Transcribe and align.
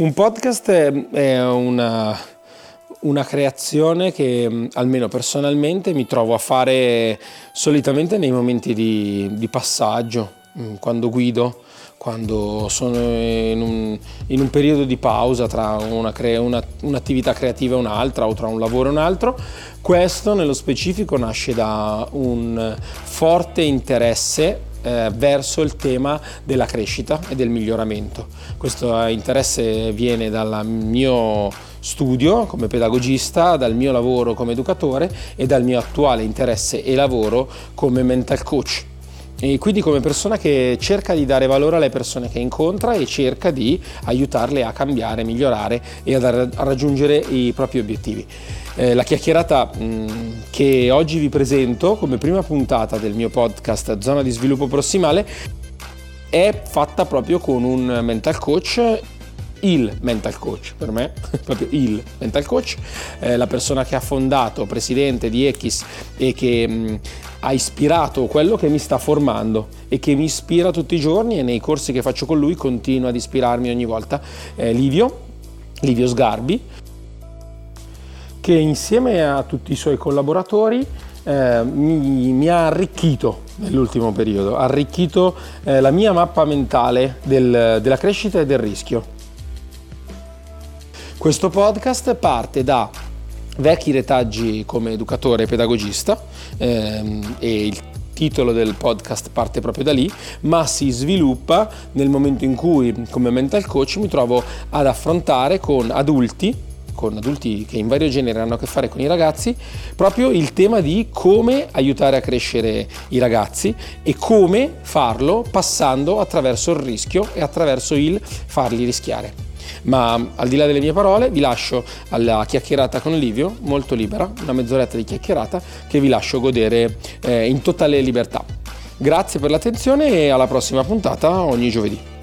Un 0.00 0.14
podcast 0.14 0.70
è 0.70 1.42
una, 1.44 2.18
una 3.00 3.22
creazione 3.22 4.12
che 4.12 4.68
almeno 4.72 5.08
personalmente 5.08 5.92
mi 5.92 6.06
trovo 6.06 6.32
a 6.32 6.38
fare 6.38 7.20
solitamente 7.52 8.16
nei 8.16 8.30
momenti 8.30 8.72
di, 8.72 9.28
di 9.34 9.48
passaggio, 9.48 10.30
quando 10.78 11.10
guido, 11.10 11.64
quando 11.98 12.68
sono 12.70 12.96
in 12.96 13.60
un, 13.60 13.98
in 14.28 14.40
un 14.40 14.48
periodo 14.48 14.84
di 14.84 14.96
pausa 14.96 15.46
tra 15.46 15.76
una 15.76 16.12
crea, 16.12 16.40
una, 16.40 16.64
un'attività 16.80 17.34
creativa 17.34 17.76
e 17.76 17.78
un'altra 17.80 18.26
o 18.26 18.32
tra 18.32 18.46
un 18.46 18.58
lavoro 18.58 18.88
e 18.88 18.92
un 18.92 18.98
altro. 18.98 19.38
Questo 19.82 20.32
nello 20.32 20.54
specifico 20.54 21.18
nasce 21.18 21.52
da 21.52 22.08
un 22.12 22.74
forte 22.80 23.60
interesse 23.60 24.68
eh, 24.82 25.10
verso 25.14 25.60
il 25.62 25.76
tema 25.76 26.20
della 26.44 26.66
crescita 26.66 27.20
e 27.28 27.34
del 27.34 27.48
miglioramento. 27.48 28.26
Questo 28.56 28.94
interesse 29.06 29.92
viene 29.92 30.30
dal 30.30 30.66
mio 30.66 31.50
studio 31.80 32.46
come 32.46 32.66
pedagogista, 32.66 33.56
dal 33.56 33.74
mio 33.74 33.92
lavoro 33.92 34.34
come 34.34 34.52
educatore 34.52 35.10
e 35.36 35.46
dal 35.46 35.62
mio 35.62 35.78
attuale 35.78 36.22
interesse 36.22 36.84
e 36.84 36.94
lavoro 36.94 37.48
come 37.74 38.02
mental 38.02 38.42
coach 38.42 38.84
e 39.42 39.56
quindi 39.56 39.80
come 39.80 40.00
persona 40.00 40.36
che 40.36 40.76
cerca 40.78 41.14
di 41.14 41.24
dare 41.24 41.46
valore 41.46 41.76
alle 41.76 41.88
persone 41.88 42.28
che 42.28 42.38
incontra 42.38 42.92
e 42.92 43.06
cerca 43.06 43.50
di 43.50 43.80
aiutarle 44.04 44.62
a 44.62 44.72
cambiare, 44.72 45.24
migliorare 45.24 45.82
e 46.02 46.14
a, 46.14 46.48
raggiungere 46.56 47.16
i 47.16 47.52
propri 47.54 47.78
obiettivi. 47.78 48.26
Eh, 48.76 48.94
la 48.94 49.02
chiacchierata 49.02 49.70
mh, 49.76 50.42
che 50.50 50.90
oggi 50.90 51.18
vi 51.18 51.28
presento 51.28 51.96
come 51.96 52.18
prima 52.18 52.42
puntata 52.42 52.98
del 52.98 53.14
mio 53.14 53.28
podcast 53.28 53.98
Zona 53.98 54.22
di 54.22 54.30
sviluppo 54.30 54.68
prossimale 54.68 55.26
è 56.30 56.62
fatta 56.64 57.04
proprio 57.04 57.40
con 57.40 57.64
un 57.64 57.98
mental 58.02 58.38
coach 58.38 59.00
il 59.60 59.94
mental 60.00 60.38
coach 60.38 60.74
per 60.76 60.90
me, 60.90 61.12
proprio 61.44 61.66
il 61.70 62.02
mental 62.18 62.44
coach, 62.46 62.76
eh, 63.18 63.36
la 63.36 63.46
persona 63.46 63.84
che 63.84 63.94
ha 63.94 64.00
fondato, 64.00 64.64
presidente 64.66 65.28
di 65.28 65.46
Equis 65.46 65.84
e 66.16 66.32
che 66.32 66.66
mh, 66.66 67.00
ha 67.40 67.52
ispirato 67.52 68.26
quello 68.26 68.56
che 68.56 68.68
mi 68.68 68.78
sta 68.78 68.98
formando 68.98 69.68
e 69.88 69.98
che 69.98 70.14
mi 70.14 70.24
ispira 70.24 70.70
tutti 70.70 70.94
i 70.94 71.00
giorni 71.00 71.38
e 71.38 71.42
nei 71.42 71.60
corsi 71.60 71.92
che 71.92 72.02
faccio 72.02 72.24
con 72.24 72.38
lui 72.38 72.54
continua 72.54 73.08
ad 73.08 73.16
ispirarmi 73.16 73.68
ogni 73.68 73.84
volta. 73.84 74.20
Eh, 74.54 74.72
Livio, 74.72 75.20
Livio 75.80 76.06
Sgarbi, 76.06 76.60
che 78.40 78.54
insieme 78.54 79.22
a 79.22 79.42
tutti 79.42 79.72
i 79.72 79.76
suoi 79.76 79.96
collaboratori 79.96 80.84
eh, 81.24 81.62
mi, 81.62 82.32
mi, 82.32 82.48
ha 82.48 82.66
arricchito 82.66 83.42
nell'ultimo 83.56 84.12
periodo, 84.12 84.56
ha 84.56 84.64
arricchito 84.64 85.34
eh, 85.64 85.80
la 85.80 85.90
mia 85.90 86.12
mappa 86.12 86.44
mentale 86.44 87.18
del, 87.22 87.80
della 87.82 87.96
crescita 87.96 88.40
e 88.40 88.46
del 88.46 88.58
rischio. 88.58 89.18
Questo 91.18 91.50
podcast 91.50 92.14
parte 92.14 92.64
da 92.64 92.88
vecchi 93.58 93.90
retaggi 93.90 94.64
come 94.64 94.92
educatore 94.92 95.42
e 95.42 95.46
pedagogista 95.46 96.18
ehm, 96.56 97.36
e 97.38 97.66
il 97.66 97.78
titolo 98.14 98.52
del 98.52 98.74
podcast 98.74 99.28
parte 99.30 99.60
proprio 99.60 99.84
da 99.84 99.92
lì, 99.92 100.10
ma 100.40 100.66
si 100.66 100.90
sviluppa 100.90 101.68
nel 101.92 102.08
momento 102.08 102.44
in 102.44 102.54
cui 102.54 103.06
come 103.10 103.30
mental 103.30 103.66
coach 103.66 103.96
mi 103.96 104.08
trovo 104.08 104.42
ad 104.70 104.86
affrontare 104.86 105.60
con 105.60 105.90
adulti 105.90 106.68
con 106.94 107.16
adulti 107.16 107.64
che 107.64 107.76
in 107.76 107.88
vario 107.88 108.08
genere 108.08 108.40
hanno 108.40 108.54
a 108.54 108.58
che 108.58 108.66
fare 108.66 108.88
con 108.88 109.00
i 109.00 109.06
ragazzi, 109.06 109.54
proprio 109.94 110.30
il 110.30 110.52
tema 110.52 110.80
di 110.80 111.08
come 111.12 111.68
aiutare 111.70 112.16
a 112.16 112.20
crescere 112.20 112.86
i 113.08 113.18
ragazzi 113.18 113.74
e 114.02 114.14
come 114.16 114.76
farlo 114.82 115.44
passando 115.50 116.20
attraverso 116.20 116.72
il 116.72 116.78
rischio 116.78 117.28
e 117.32 117.40
attraverso 117.40 117.94
il 117.94 118.20
farli 118.22 118.84
rischiare. 118.84 119.48
Ma 119.82 120.14
al 120.34 120.48
di 120.48 120.56
là 120.56 120.66
delle 120.66 120.80
mie 120.80 120.92
parole 120.92 121.30
vi 121.30 121.40
lascio 121.40 121.84
alla 122.10 122.44
chiacchierata 122.46 123.00
con 123.00 123.18
Livio, 123.18 123.56
molto 123.60 123.94
libera, 123.94 124.30
una 124.42 124.52
mezz'oretta 124.52 124.96
di 124.96 125.04
chiacchierata 125.04 125.60
che 125.88 126.00
vi 126.00 126.08
lascio 126.08 126.40
godere 126.40 126.96
eh, 127.22 127.46
in 127.46 127.62
totale 127.62 128.00
libertà. 128.00 128.44
Grazie 128.96 129.40
per 129.40 129.50
l'attenzione 129.50 130.08
e 130.08 130.28
alla 130.28 130.46
prossima 130.46 130.84
puntata 130.84 131.40
ogni 131.40 131.70
giovedì. 131.70 132.19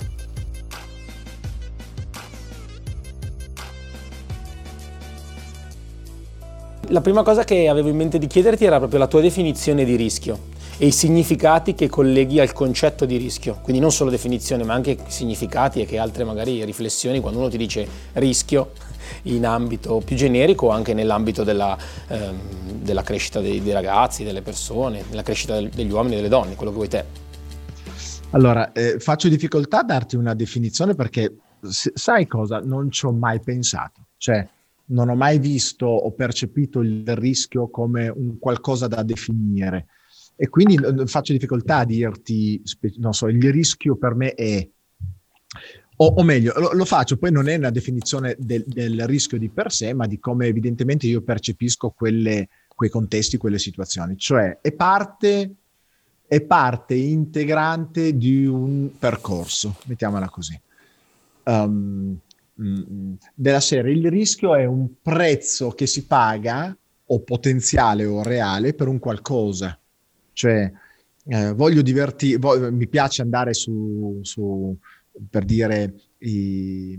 La 6.90 7.02
prima 7.02 7.22
cosa 7.22 7.44
che 7.44 7.68
avevo 7.68 7.90
in 7.90 7.98
mente 7.98 8.18
di 8.18 8.28
chiederti 8.28 8.64
era 8.64 8.78
proprio 8.78 8.98
la 8.98 9.08
tua 9.08 9.20
definizione 9.20 9.84
di 9.84 9.98
rischio 9.98 10.56
e 10.78 10.86
i 10.86 10.92
significati 10.92 11.74
che 11.74 11.90
colleghi 11.90 12.40
al 12.40 12.54
concetto 12.54 13.04
di 13.04 13.18
rischio, 13.18 13.60
quindi 13.62 13.82
non 13.82 13.92
solo 13.92 14.10
definizione 14.10 14.64
ma 14.64 14.74
anche 14.74 14.98
significati 15.08 15.82
e 15.82 15.86
che 15.86 15.98
altre 15.98 16.24
magari 16.24 16.64
riflessioni 16.64 17.20
quando 17.20 17.40
uno 17.40 17.50
ti 17.50 17.58
dice 17.58 17.86
rischio 18.14 18.72
in 19.24 19.46
ambito 19.46 20.02
più 20.06 20.16
generico 20.16 20.68
o 20.68 20.70
anche 20.70 20.94
nell'ambito 20.94 21.44
della, 21.44 21.78
ehm, 22.08 22.40
della 22.82 23.04
crescita 23.04 23.42
dei, 23.42 23.62
dei, 23.62 23.74
ragazzi, 23.74 24.24
delle 24.24 24.42
persone, 24.42 25.04
della 25.10 25.24
crescita 25.24 25.60
degli 25.60 25.92
uomini 25.92 26.14
e 26.14 26.18
delle 26.18 26.30
donne, 26.30 26.56
quello 26.56 26.72
che 26.72 26.78
vuoi 26.78 26.88
te. 26.88 27.06
Allora, 28.30 28.72
eh, 28.72 28.98
faccio 29.00 29.28
difficoltà 29.28 29.80
a 29.80 29.84
darti 29.84 30.16
una 30.16 30.34
definizione 30.34 30.96
perché 30.96 31.36
sai 31.70 32.28
cosa? 32.28 32.62
Non 32.62 32.92
ci 32.92 33.06
ho 33.06 33.12
mai 33.12 33.42
pensato, 33.42 34.06
cioè 34.18 34.48
non 34.88 35.10
ho 35.10 35.16
mai 35.16 35.40
visto 35.40 35.86
o 35.86 36.12
percepito 36.12 36.82
il 36.82 37.16
rischio 37.16 37.70
come 37.70 38.08
un 38.10 38.38
qualcosa 38.40 38.88
da 38.88 39.04
definire 39.04 39.88
e 40.40 40.50
quindi 40.50 40.78
faccio 41.08 41.34
difficoltà 41.34 41.80
a 41.80 41.86
dirti, 41.86 42.62
non 42.98 43.14
so, 43.14 43.28
il 43.28 43.52
rischio 43.52 43.96
per 43.96 44.14
me 44.14 44.36
è, 44.36 44.70
o, 45.96 46.06
o 46.06 46.24
meglio, 46.24 46.54
lo, 46.58 46.74
lo, 46.74 46.86
faccio, 46.86 47.18
poi 47.18 47.32
non 47.32 47.48
è 47.50 47.56
una 47.56 47.72
definizione 47.72 48.36
del, 48.38 48.64
del, 48.68 49.08
rischio 49.08 49.40
di 49.40 49.50
per 49.50 49.72
sé, 49.72 49.94
ma 49.94 50.06
di 50.06 50.20
come 50.20 50.46
evidentemente 50.46 51.08
io 51.08 51.24
percepisco 51.24 51.90
quelle, 51.90 52.50
quei 52.68 52.92
contesti, 52.92 53.38
quelle 53.38 53.58
situazioni, 53.58 54.16
cioè 54.16 54.60
è 54.62 54.72
parte, 54.74 55.56
è 56.28 56.42
parte 56.42 56.94
integrante 56.94 58.16
di 58.16 58.46
un 58.46 58.92
percorso, 59.00 59.78
mettiamola 59.86 60.30
così. 60.30 60.62
Um, 61.46 62.20
della 63.34 63.60
serie, 63.60 63.94
il 63.94 64.10
rischio 64.10 64.56
è 64.56 64.66
un 64.66 64.88
prezzo 65.02 65.70
che 65.70 65.86
si 65.86 66.06
paga 66.06 66.76
o 67.10 67.20
potenziale 67.22 68.06
o 68.06 68.24
reale 68.24 68.74
per 68.74 68.88
un 68.88 69.00
qualcosa 69.00 69.80
cioè, 70.38 70.72
eh, 71.26 71.52
voglio 71.54 71.82
divertirmi, 71.82 72.38
voglio, 72.38 72.72
mi 72.72 72.88
piace 72.88 73.24
andare 73.24 73.56
su, 73.56 74.20
su 74.22 74.78
per 75.32 75.46
dire, 75.46 75.96
i, 76.20 76.96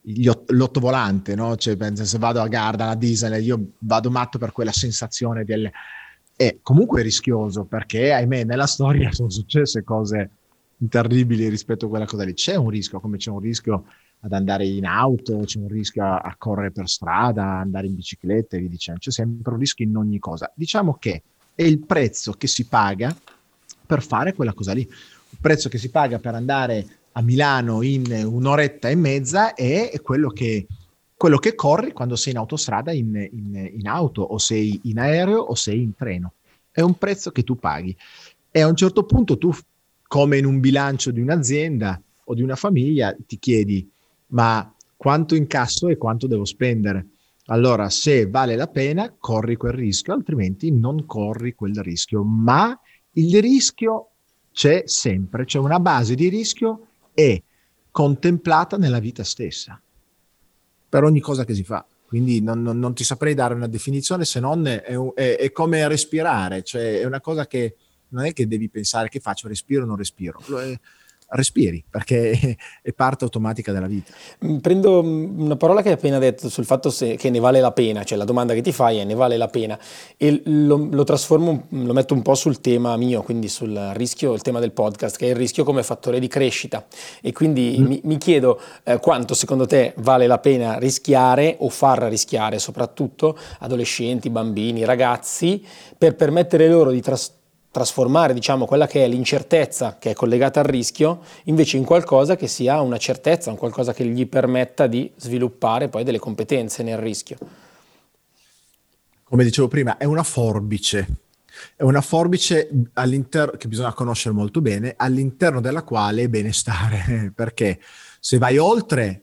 gli 0.00 0.28
ot- 0.28 0.48
l'ottovolante, 0.52 1.34
no? 1.34 1.56
Cioè, 1.56 1.76
se 1.96 2.18
vado 2.18 2.40
a 2.40 2.46
Garda, 2.46 2.90
a 2.90 2.94
Disney, 2.94 3.42
io 3.42 3.72
vado 3.78 4.12
matto 4.12 4.38
per 4.38 4.52
quella 4.52 4.70
sensazione 4.70 5.44
del... 5.44 5.68
È 6.36 6.58
comunque 6.62 7.02
rischioso 7.02 7.64
perché, 7.64 8.12
ahimè, 8.12 8.44
nella 8.44 8.68
storia 8.68 9.10
sono 9.12 9.28
successe 9.28 9.82
cose 9.82 10.30
terribili 10.88 11.48
rispetto 11.48 11.86
a 11.86 11.88
quella 11.88 12.06
cosa 12.06 12.22
lì. 12.22 12.32
C'è 12.32 12.54
un 12.54 12.70
rischio, 12.70 13.00
come 13.00 13.16
c'è 13.16 13.30
un 13.30 13.40
rischio 13.40 13.86
ad 14.20 14.32
andare 14.32 14.66
in 14.66 14.84
auto, 14.84 15.40
c'è 15.44 15.58
un 15.58 15.68
rischio 15.68 16.04
a, 16.04 16.18
a 16.18 16.34
correre 16.36 16.70
per 16.70 16.88
strada, 16.88 17.44
andare 17.44 17.86
in 17.86 17.94
bicicletta 17.94 18.56
e 18.56 18.60
via. 18.60 18.94
C'è 18.98 19.10
sempre 19.10 19.52
un 19.52 19.58
rischio 19.58 19.84
in 19.84 19.96
ogni 19.96 20.18
cosa. 20.18 20.50
Diciamo 20.54 20.96
che 20.98 21.22
è 21.54 21.62
il 21.62 21.78
prezzo 21.78 22.32
che 22.32 22.46
si 22.46 22.64
paga 22.66 23.14
per 23.86 24.02
fare 24.02 24.34
quella 24.34 24.52
cosa 24.52 24.72
lì. 24.72 24.82
Il 24.82 25.38
prezzo 25.40 25.68
che 25.68 25.78
si 25.78 25.90
paga 25.90 26.18
per 26.18 26.34
andare 26.34 26.86
a 27.12 27.22
Milano 27.22 27.82
in 27.82 28.04
un'oretta 28.24 28.88
e 28.88 28.94
mezza 28.94 29.54
è 29.54 29.90
quello 30.02 30.28
che, 30.30 30.66
quello 31.16 31.38
che 31.38 31.54
corri 31.54 31.92
quando 31.92 32.14
sei 32.14 32.32
in 32.32 32.38
autostrada 32.38 32.92
in, 32.92 33.14
in, 33.32 33.70
in 33.78 33.88
auto 33.88 34.22
o 34.22 34.38
sei 34.38 34.80
in 34.84 34.98
aereo 34.98 35.40
o 35.40 35.54
sei 35.54 35.82
in 35.82 35.94
treno. 35.94 36.34
È 36.70 36.82
un 36.82 36.96
prezzo 36.98 37.30
che 37.30 37.42
tu 37.42 37.58
paghi. 37.58 37.96
E 38.50 38.60
a 38.60 38.66
un 38.66 38.76
certo 38.76 39.04
punto 39.04 39.38
tu, 39.38 39.50
come 40.06 40.36
in 40.36 40.44
un 40.44 40.60
bilancio 40.60 41.10
di 41.10 41.20
un'azienda 41.20 42.00
o 42.24 42.34
di 42.34 42.42
una 42.42 42.56
famiglia, 42.56 43.16
ti 43.26 43.38
chiedi, 43.38 43.88
ma 44.30 44.74
quanto 44.96 45.34
incasso 45.34 45.88
e 45.88 45.96
quanto 45.96 46.26
devo 46.26 46.44
spendere? 46.44 47.06
allora 47.50 47.90
se 47.90 48.28
vale 48.28 48.56
la 48.56 48.68
pena 48.68 49.14
corri 49.18 49.56
quel 49.56 49.72
rischio, 49.72 50.14
altrimenti 50.14 50.70
non 50.70 51.04
corri 51.04 51.54
quel 51.54 51.76
rischio, 51.82 52.22
ma 52.22 52.78
Il 53.14 53.40
rischio 53.40 54.10
c'è 54.52 54.84
sempre, 54.86 55.44
c'è 55.44 55.58
una 55.58 55.80
base 55.80 56.14
di 56.14 56.28
rischio 56.28 56.86
e 57.12 57.42
contemplata 57.90 58.76
nella 58.76 59.00
vita 59.00 59.24
stessa, 59.24 59.80
per 60.88 61.02
ogni 61.02 61.18
cosa 61.18 61.44
che 61.44 61.54
si 61.54 61.64
fa. 61.64 61.84
Quindi 62.06 62.40
non, 62.40 62.62
non, 62.62 62.78
non 62.78 62.94
ti 62.94 63.02
saprei 63.02 63.34
dare 63.34 63.54
una 63.54 63.66
definizione 63.66 64.24
se 64.24 64.38
non 64.38 64.64
è, 64.68 64.82
è, 64.82 65.36
è, 65.36 65.50
come 65.50 65.86
respirare, 65.88 66.62
cioè 66.62 67.00
è 67.00 67.04
una 67.04 67.20
cosa 67.20 67.48
che 67.48 67.74
non 68.10 68.24
è 68.24 68.32
che 68.32 68.46
devi 68.46 68.68
pensare 68.68 69.08
che 69.08 69.18
faccio, 69.18 69.48
respiro 69.48 69.82
o 69.82 69.86
non 69.86 69.96
respiro. 69.96 70.40
È, 70.40 70.78
respiri 71.30 71.84
perché 71.88 72.56
è 72.82 72.92
parte 72.92 73.24
automatica 73.24 73.72
della 73.72 73.86
vita. 73.86 74.12
Mm, 74.44 74.58
prendo 74.58 75.02
mm, 75.02 75.40
una 75.40 75.56
parola 75.56 75.82
che 75.82 75.88
hai 75.88 75.94
appena 75.94 76.18
detto 76.18 76.48
sul 76.48 76.64
fatto 76.64 76.90
se, 76.90 77.16
che 77.16 77.30
ne 77.30 77.38
vale 77.38 77.60
la 77.60 77.72
pena, 77.72 78.04
cioè 78.04 78.18
la 78.18 78.24
domanda 78.24 78.54
che 78.54 78.62
ti 78.62 78.72
fai 78.72 78.98
è 78.98 79.04
ne 79.04 79.14
vale 79.14 79.36
la 79.36 79.48
pena 79.48 79.78
e 80.16 80.42
lo, 80.44 80.88
lo 80.90 81.04
trasformo, 81.04 81.66
lo 81.68 81.92
metto 81.92 82.14
un 82.14 82.22
po' 82.22 82.34
sul 82.34 82.60
tema 82.60 82.96
mio, 82.96 83.22
quindi 83.22 83.48
sul 83.48 83.92
rischio, 83.94 84.32
il 84.32 84.42
tema 84.42 84.60
del 84.60 84.72
podcast, 84.72 85.16
che 85.16 85.26
è 85.26 85.30
il 85.30 85.36
rischio 85.36 85.64
come 85.64 85.82
fattore 85.82 86.18
di 86.18 86.28
crescita 86.28 86.86
e 87.20 87.32
quindi 87.32 87.76
mm. 87.78 87.84
mi, 87.84 88.00
mi, 88.04 88.18
chiedo 88.18 88.60
eh, 88.84 88.98
quanto 88.98 89.34
secondo 89.34 89.66
te 89.66 89.94
vale 89.98 90.26
la 90.26 90.38
pena 90.38 90.78
rischiare 90.78 91.56
o 91.60 91.68
far 91.68 92.02
rischiare 92.04 92.58
soprattutto 92.58 93.38
adolescenti, 93.60 94.30
bambini, 94.30 94.84
ragazzi 94.84 95.64
per 95.96 96.16
permettere 96.16 96.68
loro 96.68 96.90
di 96.90 97.00
trasformare 97.00 97.38
trasformare 97.70 98.34
diciamo, 98.34 98.66
quella 98.66 98.86
che 98.86 99.04
è 99.04 99.08
l'incertezza 99.08 99.96
che 99.98 100.10
è 100.10 100.14
collegata 100.14 100.60
al 100.60 100.66
rischio 100.66 101.20
invece 101.44 101.76
in 101.76 101.84
qualcosa 101.84 102.36
che 102.36 102.48
sia 102.48 102.80
una 102.80 102.96
certezza, 102.96 103.50
un 103.50 103.56
qualcosa 103.56 103.92
che 103.92 104.04
gli 104.04 104.26
permetta 104.26 104.86
di 104.86 105.10
sviluppare 105.16 105.88
poi 105.88 106.02
delle 106.02 106.18
competenze 106.18 106.82
nel 106.82 106.98
rischio. 106.98 107.38
Come 109.22 109.44
dicevo 109.44 109.68
prima, 109.68 109.96
è 109.96 110.04
una 110.04 110.24
forbice, 110.24 111.06
è 111.76 111.82
una 111.84 112.00
forbice 112.00 112.68
che 113.56 113.68
bisogna 113.68 113.92
conoscere 113.92 114.34
molto 114.34 114.60
bene, 114.60 114.94
all'interno 114.96 115.60
della 115.60 115.84
quale 115.84 116.22
è 116.22 116.28
bene 116.28 116.52
stare, 116.52 117.30
perché 117.34 117.80
se 118.18 118.38
vai 118.38 118.58
oltre 118.58 119.22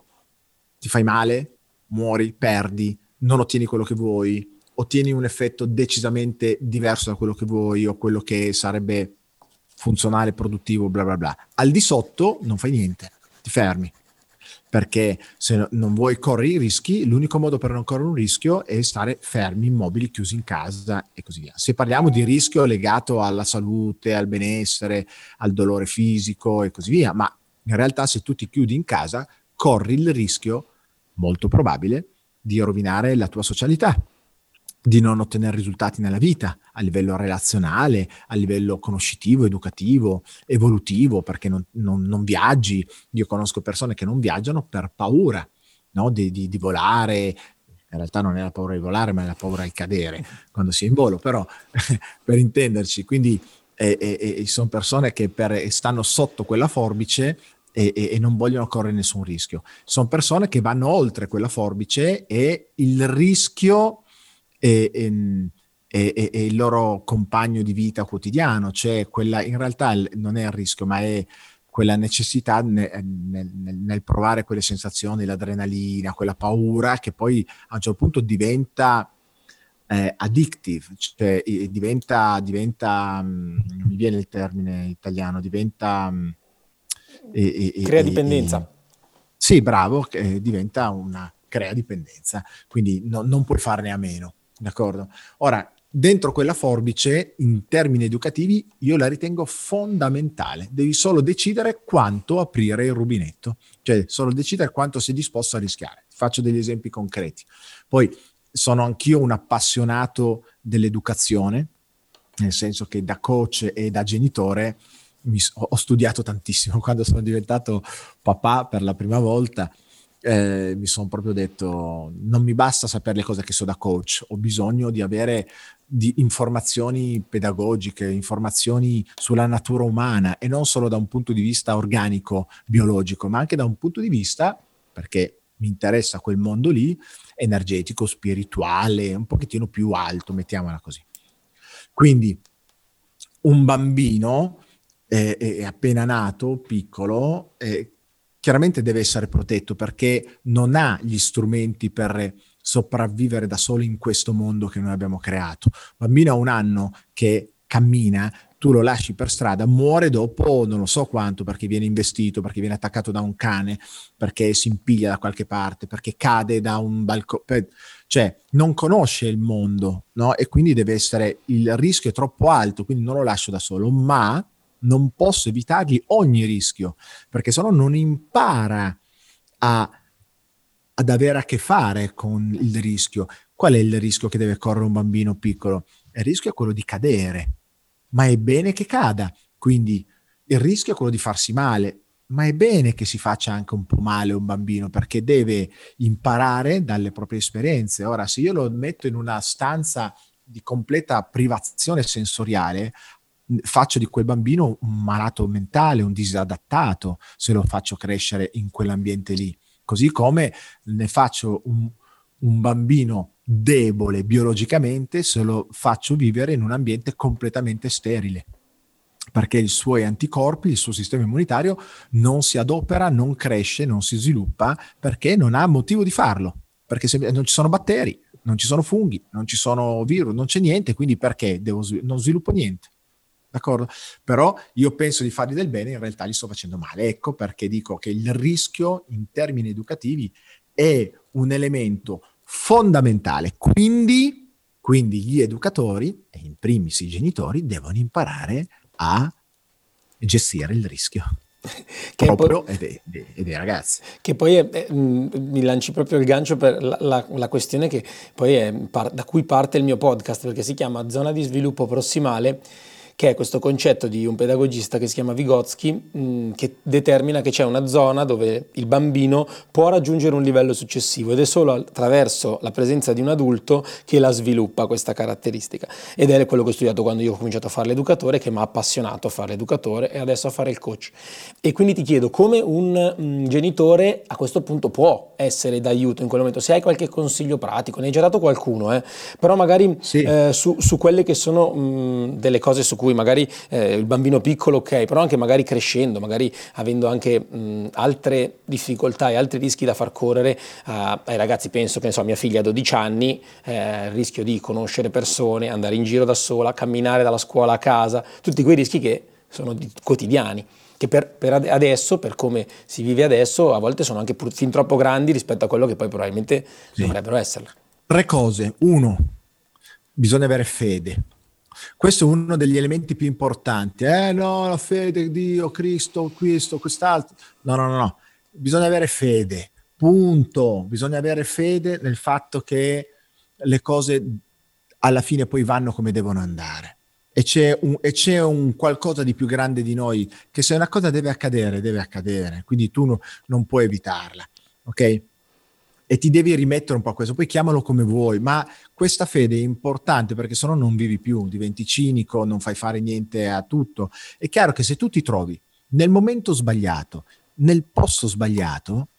ti 0.80 0.88
fai 0.88 1.04
male, 1.04 1.58
muori, 1.88 2.32
perdi, 2.32 2.98
non 3.20 3.42
ottieni 3.42 3.66
quello 3.66 3.84
che 3.84 3.96
vuoi, 3.96 4.57
ottieni 4.80 5.12
un 5.12 5.26
effetto 5.26 5.66
decisamente 5.66 6.58
diverso 6.62 7.10
da 7.10 7.16
quello 7.16 7.34
che 7.34 7.46
vuoi 7.46 7.86
o 7.86 7.98
quello 7.98 8.22
che 8.22 8.54
sarebbe 8.54 9.14
funzionale, 9.76 10.34
produttivo, 10.34 10.90
bla 10.90 11.04
bla 11.04 11.18
bla. 11.18 11.38
Al 11.56 11.72
di 11.72 11.80
sotto 11.80 12.40
non 12.44 12.58
fai 12.58 12.72
niente, 12.72 13.12
ti 13.42 13.50
fermi. 13.50 13.92
Perché 14.70 15.18
se 15.38 15.68
non 15.72 15.94
vuoi 15.94 16.20
correre 16.20 16.54
i 16.54 16.58
rischi, 16.58 17.06
l'unico 17.06 17.40
modo 17.40 17.58
per 17.58 17.72
non 17.72 17.84
correre 17.84 18.10
un 18.10 18.14
rischio 18.14 18.66
è 18.66 18.82
stare 18.82 19.18
fermi, 19.20 19.68
immobili, 19.68 20.12
chiusi 20.12 20.36
in 20.36 20.44
casa 20.44 21.10
e 21.14 21.24
così 21.24 21.40
via. 21.40 21.54
Se 21.56 21.74
parliamo 21.74 22.10
di 22.10 22.24
rischio 22.24 22.66
legato 22.66 23.22
alla 23.22 23.46
salute, 23.46 24.14
al 24.14 24.28
benessere, 24.28 25.08
al 25.38 25.54
dolore 25.54 25.86
fisico 25.86 26.64
e 26.64 26.72
così 26.72 26.92
via, 26.92 27.14
ma 27.14 27.34
in 27.64 27.76
realtà 27.76 28.06
se 28.06 28.20
tu 28.20 28.36
ti 28.36 28.50
chiudi 28.50 28.76
in 28.76 28.84
casa, 28.84 29.28
corri 29.56 29.94
il 29.94 30.14
rischio, 30.14 30.68
molto 31.16 31.48
probabile, 31.48 32.10
di 32.40 32.60
rovinare 32.60 33.16
la 33.16 33.28
tua 33.28 33.44
socialità, 33.44 33.96
di 34.88 35.02
non 35.02 35.20
ottenere 35.20 35.58
risultati 35.58 36.02
nella 36.02 36.18
vita 36.18 36.58
a 36.72 36.82
livello 36.82 37.18
relazionale, 37.18 38.08
a 38.28 38.36
livello 38.36 38.80
conoscitivo, 38.80 39.46
educativo, 39.46 40.24
evolutivo, 40.46 41.22
perché 41.22 41.50
non, 41.50 41.66
non, 41.72 42.04
non 42.04 42.24
viaggi. 42.24 42.88
Io 43.12 43.26
conosco 43.26 43.60
persone 43.60 43.96
che 43.96 44.06
non 44.06 44.22
viaggiano 44.22 44.64
per 44.64 44.94
paura 44.96 45.46
no? 45.92 46.10
di, 46.10 46.32
di, 46.32 46.48
di, 46.48 46.58
volare. 46.58 47.36
In 47.90 47.98
realtà 47.98 48.22
non 48.22 48.38
è 48.38 48.42
la 48.42 48.52
paura 48.52 48.76
di 48.76 48.80
volare, 48.80 49.12
ma 49.12 49.24
è 49.24 49.26
la 49.26 49.36
paura 49.36 49.64
di 49.64 49.72
cadere 49.74 50.26
quando 50.54 50.72
si 50.72 50.86
è 50.86 50.88
in 50.88 50.94
volo, 50.94 51.18
però 51.18 51.46
per 52.24 52.38
intenderci. 52.38 53.04
Quindi 53.04 53.38
eh, 53.76 53.98
eh, 54.00 54.48
sono 54.48 54.70
persone 54.70 55.12
che 55.12 55.28
per, 55.28 55.70
stanno 55.70 56.02
sotto 56.02 56.46
quella 56.46 56.70
forbice 56.70 57.38
e, 57.74 57.92
e, 57.94 58.10
e, 58.14 58.20
non 58.20 58.38
vogliono 58.38 58.68
correre 58.68 58.94
nessun 58.94 59.24
rischio. 59.24 59.64
Sono 59.84 60.08
persone 60.08 60.48
che 60.48 60.62
vanno 60.62 60.88
oltre 60.88 61.28
quella 61.28 61.50
forbice 61.50 62.26
e 62.26 62.72
il 62.76 63.06
rischio 63.10 64.04
e, 64.60 64.90
e, 64.94 65.52
e, 65.88 66.30
e, 66.34 66.46
il 66.46 66.56
loro 66.56 67.04
compagno 67.04 67.62
di 67.62 67.74
vita 67.74 68.04
quotidiano, 68.04 68.72
cioè 68.72 69.08
quella, 69.08 69.44
in 69.44 69.58
realtà 69.58 69.94
non 70.16 70.38
è 70.38 70.44
il 70.44 70.52
rischio, 70.52 70.86
ma 70.86 71.00
è 71.00 71.26
quella 71.66 71.96
necessità 71.96 72.62
nel, 72.62 72.90
nel, 73.04 73.52
nel 73.54 74.04
provare 74.04 74.44
quelle 74.44 74.62
sensazioni, 74.62 75.26
l'adrenalina, 75.26 76.14
quella 76.14 76.34
paura 76.34 76.98
che 76.98 77.12
poi 77.12 77.46
a 77.68 77.76
un 77.76 77.82
certo 77.82 77.98
punto 77.98 78.20
diventa 78.20 79.12
eh, 79.86 80.14
addictive, 80.18 80.86
cioè 80.98 81.44
diventa, 81.70 82.40
diventa 82.40 83.22
non 83.22 83.64
mi 83.86 83.96
viene 83.96 84.18
il 84.18 84.28
termine 84.28 84.88
italiano, 84.88 85.40
diventa... 85.40 86.12
E, 87.32 87.74
e, 87.76 87.82
crea 87.84 88.02
dipendenza. 88.02 88.72
sì, 89.36 89.62
bravo, 89.62 90.08
diventa 90.40 90.90
una 90.90 91.32
crea 91.48 91.74
dipendenza, 91.74 92.44
quindi 92.68 93.02
no, 93.06 93.22
non 93.22 93.44
puoi 93.44 93.60
farne 93.60 93.92
a 93.92 93.98
meno. 93.98 94.34
D'accordo? 94.60 95.10
Ora, 95.38 95.72
dentro 95.90 96.32
quella 96.32 96.54
forbice, 96.54 97.36
in 97.38 97.68
termini 97.68 98.06
educativi, 98.06 98.68
io 98.80 98.98
la 98.98 99.08
ritengo 99.08 99.46
fondamentale. 99.46 100.68
Devi 100.72 100.94
solo 100.94 101.22
decidere 101.22 101.82
quanto 101.86 102.40
aprire 102.40 102.86
il 102.86 102.94
rubinetto, 102.94 103.58
cioè 103.82 104.06
solo 104.08 104.34
decidere 104.34 104.72
quanto 104.72 105.00
sei 105.00 105.14
disposto 105.14 105.58
a 105.58 105.60
rischiare. 105.60 106.06
Faccio 106.10 106.42
degli 106.42 106.58
esempi 106.58 106.90
concreti. 106.90 107.46
Poi 107.88 108.10
sono 108.52 108.84
anch'io 108.84 109.20
un 109.20 109.32
appassionato 109.32 110.46
dell'educazione, 110.62 111.68
nel 112.38 112.54
senso 112.54 112.86
che 112.86 113.04
da 113.04 113.20
coach 113.20 113.72
e 113.74 113.90
da 113.92 114.04
genitore 114.04 114.78
mi, 115.22 115.40
ho 115.54 115.76
studiato 115.76 116.24
tantissimo. 116.24 116.80
Quando 116.82 117.04
sono 117.04 117.22
diventato 117.22 117.84
papà 118.22 118.66
per 118.66 118.82
la 118.82 118.96
prima 118.96 119.20
volta, 119.20 119.72
eh, 120.28 120.76
mi 120.76 120.88
sono 120.88 121.08
proprio 121.08 121.32
detto 121.32 122.12
non 122.20 122.44
mi 122.44 122.54
basta 122.54 122.86
sapere 122.86 123.16
le 123.16 123.24
cose 123.24 123.44
che 123.44 123.54
so 123.54 123.64
da 123.64 123.78
coach, 123.78 124.26
ho 124.28 124.36
bisogno 124.36 124.90
di 124.90 125.02
avere 125.02 125.48
di 125.86 126.16
informazioni 126.18 127.22
pedagogiche, 127.22 128.12
informazioni 128.12 129.06
sulla 129.16 129.46
natura 129.46 129.86
umana 129.86 130.38
e 130.38 130.50
non 130.50 130.66
solo 130.66 130.90
da 130.90 130.98
un 130.98 131.08
punto 131.08 131.32
di 131.32 131.42
vista 131.42 131.78
organico, 131.78 132.50
biologico, 132.66 133.30
ma 133.30 133.40
anche 133.40 133.56
da 133.56 133.64
un 133.64 133.78
punto 133.78 134.02
di 134.02 134.10
vista, 134.10 134.62
perché 134.92 135.44
mi 135.60 135.70
interessa 135.70 136.20
quel 136.20 136.36
mondo 136.36 136.72
lì, 136.72 137.00
energetico, 137.34 138.06
spirituale, 138.06 139.16
un 139.16 139.26
pochettino 139.26 139.68
più 139.68 139.92
alto, 139.92 140.34
mettiamola 140.34 140.82
così. 140.82 141.02
Quindi 141.94 142.38
un 143.44 143.64
bambino 143.64 144.62
eh, 145.08 145.38
è 145.38 145.64
appena 145.64 146.04
nato, 146.04 146.58
piccolo, 146.58 147.54
eh, 147.60 147.94
chiaramente 148.48 148.82
deve 148.82 149.02
essere 149.02 149.28
protetto 149.28 149.76
perché 149.76 150.40
non 150.44 150.74
ha 150.76 150.98
gli 151.04 151.18
strumenti 151.18 151.92
per 151.92 152.34
sopravvivere 152.62 153.46
da 153.46 153.58
solo 153.58 153.84
in 153.84 153.98
questo 153.98 154.32
mondo 154.32 154.68
che 154.68 154.80
noi 154.80 154.92
abbiamo 154.92 155.18
creato. 155.18 155.70
Bambino 155.98 156.32
a 156.32 156.36
un 156.36 156.48
anno 156.48 156.94
che 157.12 157.56
cammina, 157.68 158.34
tu 158.58 158.72
lo 158.72 158.82
lasci 158.82 159.16
per 159.16 159.30
strada, 159.30 159.66
muore 159.66 160.10
dopo 160.10 160.66
non 160.66 160.80
lo 160.80 160.86
so 160.86 161.04
quanto 161.08 161.44
perché 161.44 161.68
viene 161.68 161.84
investito, 161.84 162.40
perché 162.40 162.62
viene 162.62 162.76
attaccato 162.76 163.12
da 163.12 163.20
un 163.20 163.36
cane, 163.36 163.78
perché 164.16 164.54
si 164.54 164.70
impiglia 164.70 165.10
da 165.10 165.18
qualche 165.18 165.46
parte, 165.46 165.86
perché 165.86 166.16
cade 166.16 166.62
da 166.62 166.78
un 166.78 167.04
balcone, 167.04 167.68
cioè 168.08 168.34
non 168.52 168.74
conosce 168.74 169.28
il 169.28 169.40
mondo, 169.40 170.06
no? 170.14 170.38
E 170.38 170.48
quindi 170.48 170.74
deve 170.74 170.94
essere 170.94 171.40
il 171.48 171.76
rischio 171.76 172.12
è 172.12 172.14
troppo 172.14 172.50
alto, 172.50 172.86
quindi 172.86 173.04
non 173.04 173.16
lo 173.16 173.24
lascio 173.24 173.52
da 173.52 173.60
solo, 173.60 173.92
ma 173.92 174.42
non 174.80 175.12
posso 175.12 175.50
evitargli 175.50 176.02
ogni 176.08 176.46
rischio, 176.46 176.96
perché 177.30 177.52
se 177.52 177.62
no 177.62 177.70
non 177.70 177.96
impara 177.96 178.98
a, 179.60 179.90
ad 180.94 181.10
avere 181.10 181.40
a 181.40 181.44
che 181.44 181.58
fare 181.58 182.14
con 182.14 182.56
il 182.60 182.80
rischio. 182.82 183.28
Qual 183.54 183.74
è 183.74 183.78
il 183.78 184.00
rischio 184.00 184.30
che 184.30 184.38
deve 184.38 184.58
correre 184.58 184.86
un 184.86 184.94
bambino 184.94 185.36
piccolo? 185.36 185.86
Il 186.14 186.24
rischio 186.24 186.52
è 186.52 186.54
quello 186.54 186.74
di 186.74 186.84
cadere, 186.84 187.54
ma 188.10 188.28
è 188.28 188.38
bene 188.38 188.74
che 188.74 188.86
cada. 188.86 189.34
Quindi 189.58 190.06
il 190.46 190.60
rischio 190.60 190.94
è 190.94 190.96
quello 190.96 191.12
di 191.12 191.18
farsi 191.18 191.54
male, 191.54 192.02
ma 192.28 192.46
è 192.46 192.54
bene 192.54 192.94
che 192.94 193.06
si 193.06 193.18
faccia 193.18 193.54
anche 193.54 193.74
un 193.74 193.86
po' 193.86 194.02
male 194.02 194.34
un 194.34 194.46
bambino 194.46 194.90
perché 194.90 195.24
deve 195.24 195.70
imparare 195.98 196.84
dalle 196.84 197.12
proprie 197.12 197.40
esperienze. 197.40 198.04
Ora, 198.04 198.28
se 198.28 198.42
io 198.42 198.54
lo 198.54 198.70
metto 198.70 199.08
in 199.08 199.16
una 199.16 199.40
stanza 199.40 200.14
di 200.44 200.62
completa 200.62 201.24
privazione 201.24 202.04
sensoriale, 202.04 202.94
faccio 203.62 204.00
di 204.00 204.06
quel 204.06 204.26
bambino 204.26 204.78
un 204.82 205.04
malato 205.04 205.48
mentale, 205.48 206.02
un 206.02 206.14
disadattato, 206.14 207.20
se 207.36 207.54
lo 207.54 207.64
faccio 207.64 207.96
crescere 207.96 208.50
in 208.54 208.70
quell'ambiente 208.72 209.34
lì. 209.34 209.58
Così 209.86 210.12
come 210.12 210.54
ne 210.84 211.08
faccio 211.08 211.62
un, 211.66 211.90
un 212.40 212.60
bambino 212.60 213.36
debole 213.44 214.26
biologicamente 214.26 215.24
se 215.24 215.42
lo 215.42 215.68
faccio 215.72 216.16
vivere 216.16 216.52
in 216.52 216.62
un 216.62 216.72
ambiente 216.72 217.16
completamente 217.16 217.88
sterile 217.88 218.46
perché 219.32 219.58
i 219.58 219.68
suoi 219.68 220.04
anticorpi, 220.04 220.70
il 220.70 220.78
suo 220.78 220.92
sistema 220.92 221.24
immunitario 221.24 221.78
non 222.12 222.42
si 222.42 222.58
adopera, 222.58 223.10
non 223.10 223.36
cresce, 223.36 223.86
non 223.86 224.02
si 224.02 224.18
sviluppa 224.18 224.78
perché 225.00 225.36
non 225.36 225.54
ha 225.54 225.66
motivo 225.68 226.04
di 226.04 226.12
farlo, 226.12 226.62
perché 226.86 227.08
se, 227.08 227.18
non 227.18 227.44
ci 227.44 227.54
sono 227.54 227.70
batteri, 227.70 228.20
non 228.44 228.58
ci 228.58 228.68
sono 228.68 228.82
funghi, 228.82 229.22
non 229.32 229.46
ci 229.46 229.58
sono 229.58 230.04
virus, 230.06 230.34
non 230.34 230.46
c'è 230.46 230.60
niente, 230.60 230.94
quindi 230.94 231.18
perché 231.18 231.62
devo, 231.62 231.86
non 232.04 232.20
sviluppo 232.20 232.52
niente. 232.52 232.90
D'accordo? 233.50 233.88
Però 234.24 234.58
io 234.74 234.96
penso 234.96 235.24
di 235.24 235.30
fargli 235.30 235.54
del 235.54 235.68
bene, 235.68 235.92
in 235.92 236.00
realtà 236.00 236.26
gli 236.26 236.34
sto 236.34 236.48
facendo 236.48 236.78
male. 236.78 237.08
Ecco 237.08 237.34
perché 237.34 237.68
dico 237.68 237.98
che 237.98 238.10
il 238.10 238.34
rischio 238.34 239.06
in 239.10 239.32
termini 239.32 239.70
educativi 239.70 240.34
è 240.74 241.12
un 241.32 241.52
elemento 241.52 242.24
fondamentale. 242.44 243.56
Quindi, 243.58 244.54
quindi 244.80 245.22
gli 245.24 245.42
educatori, 245.42 246.26
e 246.30 246.40
in 246.44 246.56
primis 246.58 247.00
i 247.02 247.08
genitori, 247.08 247.66
devono 247.66 247.98
imparare 247.98 248.68
a 248.98 249.32
gestire 250.18 250.74
il 250.74 250.86
rischio. 250.86 251.24
Che 252.16 252.26
proprio 252.26 252.64
poi, 252.64 252.76
e, 252.76 252.78
dei, 253.04 253.26
e, 253.36 253.44
dei, 253.44 253.56
ragazzi. 253.56 254.02
Che 254.22 254.36
poi 254.36 254.56
è, 254.56 254.70
è, 254.70 254.88
mm, 254.92 255.28
mi 255.38 255.62
lanci 255.62 255.92
proprio 255.92 256.18
il 256.18 256.26
gancio 256.26 256.56
per 256.56 256.82
la, 256.82 256.98
la, 257.00 257.26
la 257.30 257.48
questione 257.48 257.88
che 257.88 258.04
poi 258.34 258.54
è 258.54 258.74
par, 258.74 259.12
da 259.12 259.24
cui 259.24 259.44
parte 259.44 259.78
il 259.78 259.84
mio 259.84 259.98
podcast, 259.98 260.46
perché 260.46 260.64
si 260.64 260.74
chiama 260.74 261.10
Zona 261.10 261.32
di 261.32 261.44
sviluppo 261.44 261.86
prossimale 261.86 262.62
che 263.18 263.30
è 263.30 263.34
questo 263.34 263.58
concetto 263.58 264.08
di 264.08 264.28
un 264.28 264.36
pedagogista 264.36 265.00
che 265.00 265.08
si 265.08 265.16
chiama 265.16 265.34
Vygotsky, 265.34 265.92
mh, 265.92 266.20
mm, 266.20 266.52
che 266.52 266.76
determina 266.84 267.42
che 267.42 267.50
c'è 267.50 267.64
una 267.64 267.88
zona 267.88 268.24
dove 268.26 268.68
il 268.74 268.86
bambino 268.86 269.48
può 269.72 269.90
raggiungere 269.90 270.36
un 270.36 270.44
livello 270.44 270.72
successivo 270.72 271.32
ed 271.32 271.40
è 271.40 271.46
solo 271.46 271.74
attraverso 271.74 272.60
la 272.62 272.70
presenza 272.70 273.14
di 273.14 273.22
un 273.22 273.30
adulto 273.30 273.84
che 274.06 274.20
la 274.20 274.30
sviluppa 274.30 274.86
questa 274.86 275.14
caratteristica. 275.14 275.88
Ed 276.16 276.30
è 276.30 276.46
quello 276.46 276.62
che 276.62 276.70
ho 276.70 276.74
studiato 276.74 277.02
quando 277.02 277.24
io 277.24 277.34
ho 277.34 277.38
cominciato 277.38 277.66
a 277.66 277.70
fare 277.72 277.88
l'educatore, 277.88 278.38
che 278.38 278.52
mi 278.52 278.58
ha 278.58 278.62
appassionato 278.62 279.26
a 279.26 279.30
fare 279.32 279.50
l'educatore 279.50 280.12
e 280.12 280.20
adesso 280.20 280.46
a 280.46 280.52
fare 280.52 280.70
il 280.70 280.78
coach. 280.78 281.10
E 281.60 281.72
quindi 281.72 281.96
ti 281.96 282.04
chiedo 282.04 282.30
come 282.30 282.60
un 282.60 283.16
mh, 283.18 283.24
mm, 283.24 283.46
genitore 283.46 284.26
a 284.28 284.36
questo 284.36 284.62
punto 284.62 284.92
può 284.92 285.34
essere 285.38 285.80
d'aiuto 285.80 286.22
in 286.22 286.28
quel 286.28 286.42
momento, 286.42 286.60
se 286.60 286.74
hai 286.74 286.82
qualche 286.82 287.08
consiglio 287.08 287.58
pratico, 287.58 288.00
ne 288.00 288.08
hai 288.08 288.12
già 288.12 288.22
dato 288.22 288.40
qualcuno, 288.40 288.94
eh? 288.94 289.04
però 289.40 289.56
magari 289.56 289.98
sì. 290.02 290.22
eh, 290.22 290.50
su, 290.52 290.76
su, 290.80 290.98
quelle 290.98 291.24
che 291.24 291.34
sono 291.34 291.72
mh, 291.72 291.80
mm, 291.80 292.30
delle 292.38 292.60
cose 292.60 292.84
su 292.84 292.96
cui 292.96 293.07
cui 293.08 293.14
magari 293.14 293.50
eh, 293.70 293.94
il 293.94 294.06
bambino 294.06 294.42
piccolo 294.42 294.78
ok, 294.78 295.06
però 295.06 295.22
anche 295.22 295.38
magari 295.38 295.64
crescendo, 295.64 296.20
magari 296.20 296.54
avendo 296.74 297.08
anche 297.08 297.40
mh, 297.40 297.90
altre 297.94 298.60
difficoltà 298.66 299.30
e 299.30 299.36
altri 299.36 299.60
rischi 299.60 299.86
da 299.86 299.94
far 299.94 300.12
correre 300.12 300.60
a, 300.86 301.22
ai 301.24 301.38
ragazzi, 301.38 301.70
penso 301.70 302.02
che 302.02 302.12
so, 302.12 302.24
mia 302.24 302.36
figlia 302.36 302.60
ha 302.60 302.64
12 302.64 302.96
anni, 302.96 303.42
eh, 303.64 304.08
il 304.08 304.12
rischio 304.12 304.44
di 304.44 304.60
conoscere 304.60 305.10
persone, 305.10 305.70
andare 305.70 305.96
in 305.96 306.04
giro 306.04 306.26
da 306.26 306.34
sola, 306.34 306.74
camminare 306.74 307.24
dalla 307.24 307.38
scuola 307.38 307.74
a 307.74 307.78
casa, 307.78 308.24
tutti 308.42 308.62
quei 308.64 308.76
rischi 308.76 309.00
che 309.00 309.24
sono 309.48 309.74
di, 309.74 309.90
quotidiani 310.04 310.66
che 310.98 311.08
per, 311.08 311.30
per, 311.30 311.54
adesso, 311.54 312.18
per 312.18 312.36
come 312.36 312.66
si 312.86 313.04
vive 313.04 313.24
adesso, 313.24 313.74
a 313.76 313.80
volte 313.80 314.04
sono 314.04 314.18
anche 314.18 314.34
pur, 314.34 314.52
fin 314.52 314.72
troppo 314.72 314.96
grandi 314.96 315.32
rispetto 315.32 315.64
a 315.64 315.68
quello 315.68 315.86
che 315.86 315.96
poi 315.96 316.08
probabilmente 316.08 316.66
sì. 316.92 317.04
dovrebbero 317.04 317.36
essere. 317.36 317.68
Tre 318.08 318.26
cose. 318.26 318.74
Uno, 318.80 319.16
bisogna 320.12 320.46
avere 320.46 320.64
fede. 320.64 321.22
Questo 321.96 322.26
è 322.26 322.28
uno 322.28 322.58
degli 322.58 322.78
elementi 322.78 323.16
più 323.16 323.28
importanti. 323.28 324.06
Eh 324.06 324.32
no, 324.32 324.68
la 324.68 324.78
fede, 324.78 325.32
Dio, 325.32 325.72
Cristo, 325.72 326.32
questo, 326.36 326.80
quest'altro. 326.80 327.36
No, 327.62 327.76
no, 327.76 327.88
no, 327.88 327.98
no. 327.98 328.18
Bisogna 328.52 328.86
avere 328.86 329.08
fede. 329.08 329.72
Punto. 329.96 330.84
Bisogna 330.88 331.18
avere 331.18 331.44
fede 331.44 332.00
nel 332.02 332.16
fatto 332.16 332.62
che 332.62 333.08
le 333.56 333.82
cose 333.82 334.24
alla 335.00 335.22
fine 335.22 335.46
poi 335.46 335.64
vanno 335.64 335.92
come 335.92 336.12
devono 336.12 336.40
andare. 336.40 336.98
E 337.32 337.44
c'è, 337.44 337.78
un, 337.82 337.98
e 338.02 338.12
c'è 338.14 338.42
un 338.42 338.76
qualcosa 338.76 339.24
di 339.24 339.36
più 339.36 339.46
grande 339.46 339.84
di 339.84 339.94
noi 339.94 340.32
che 340.50 340.64
se 340.64 340.74
una 340.74 340.88
cosa 340.88 341.12
deve 341.12 341.30
accadere, 341.30 341.82
deve 341.82 342.00
accadere. 342.00 342.64
Quindi 342.66 342.90
tu 342.90 343.06
no, 343.06 343.20
non 343.46 343.66
puoi 343.66 343.86
evitarla. 343.86 344.44
Ok? 344.86 345.22
E 346.08 346.18
ti 346.18 346.30
devi 346.30 346.56
rimettere 346.56 346.96
un 346.96 347.02
po' 347.04 347.10
a 347.10 347.14
questo, 347.14 347.36
poi 347.36 347.46
chiamalo 347.46 347.82
come 347.82 348.04
vuoi, 348.04 348.40
ma 348.40 348.66
questa 348.94 349.26
fede 349.26 349.58
è 349.58 349.62
importante 349.62 350.34
perché 350.34 350.56
se 350.56 350.66
no 350.66 350.74
non 350.74 350.96
vivi 350.96 351.20
più, 351.20 351.48
diventi 351.48 351.86
cinico, 351.86 352.46
non 352.46 352.62
fai 352.62 352.74
fare 352.74 353.02
niente 353.02 353.50
a 353.50 353.62
tutto. 353.62 354.10
È 354.38 354.48
chiaro 354.48 354.72
che 354.72 354.84
se 354.84 354.96
tu 354.96 355.10
ti 355.10 355.22
trovi 355.22 355.60
nel 355.90 356.10
momento 356.10 356.54
sbagliato, 356.54 357.26
nel 357.56 357.84
posto 357.84 358.28
sbagliato, 358.28 359.10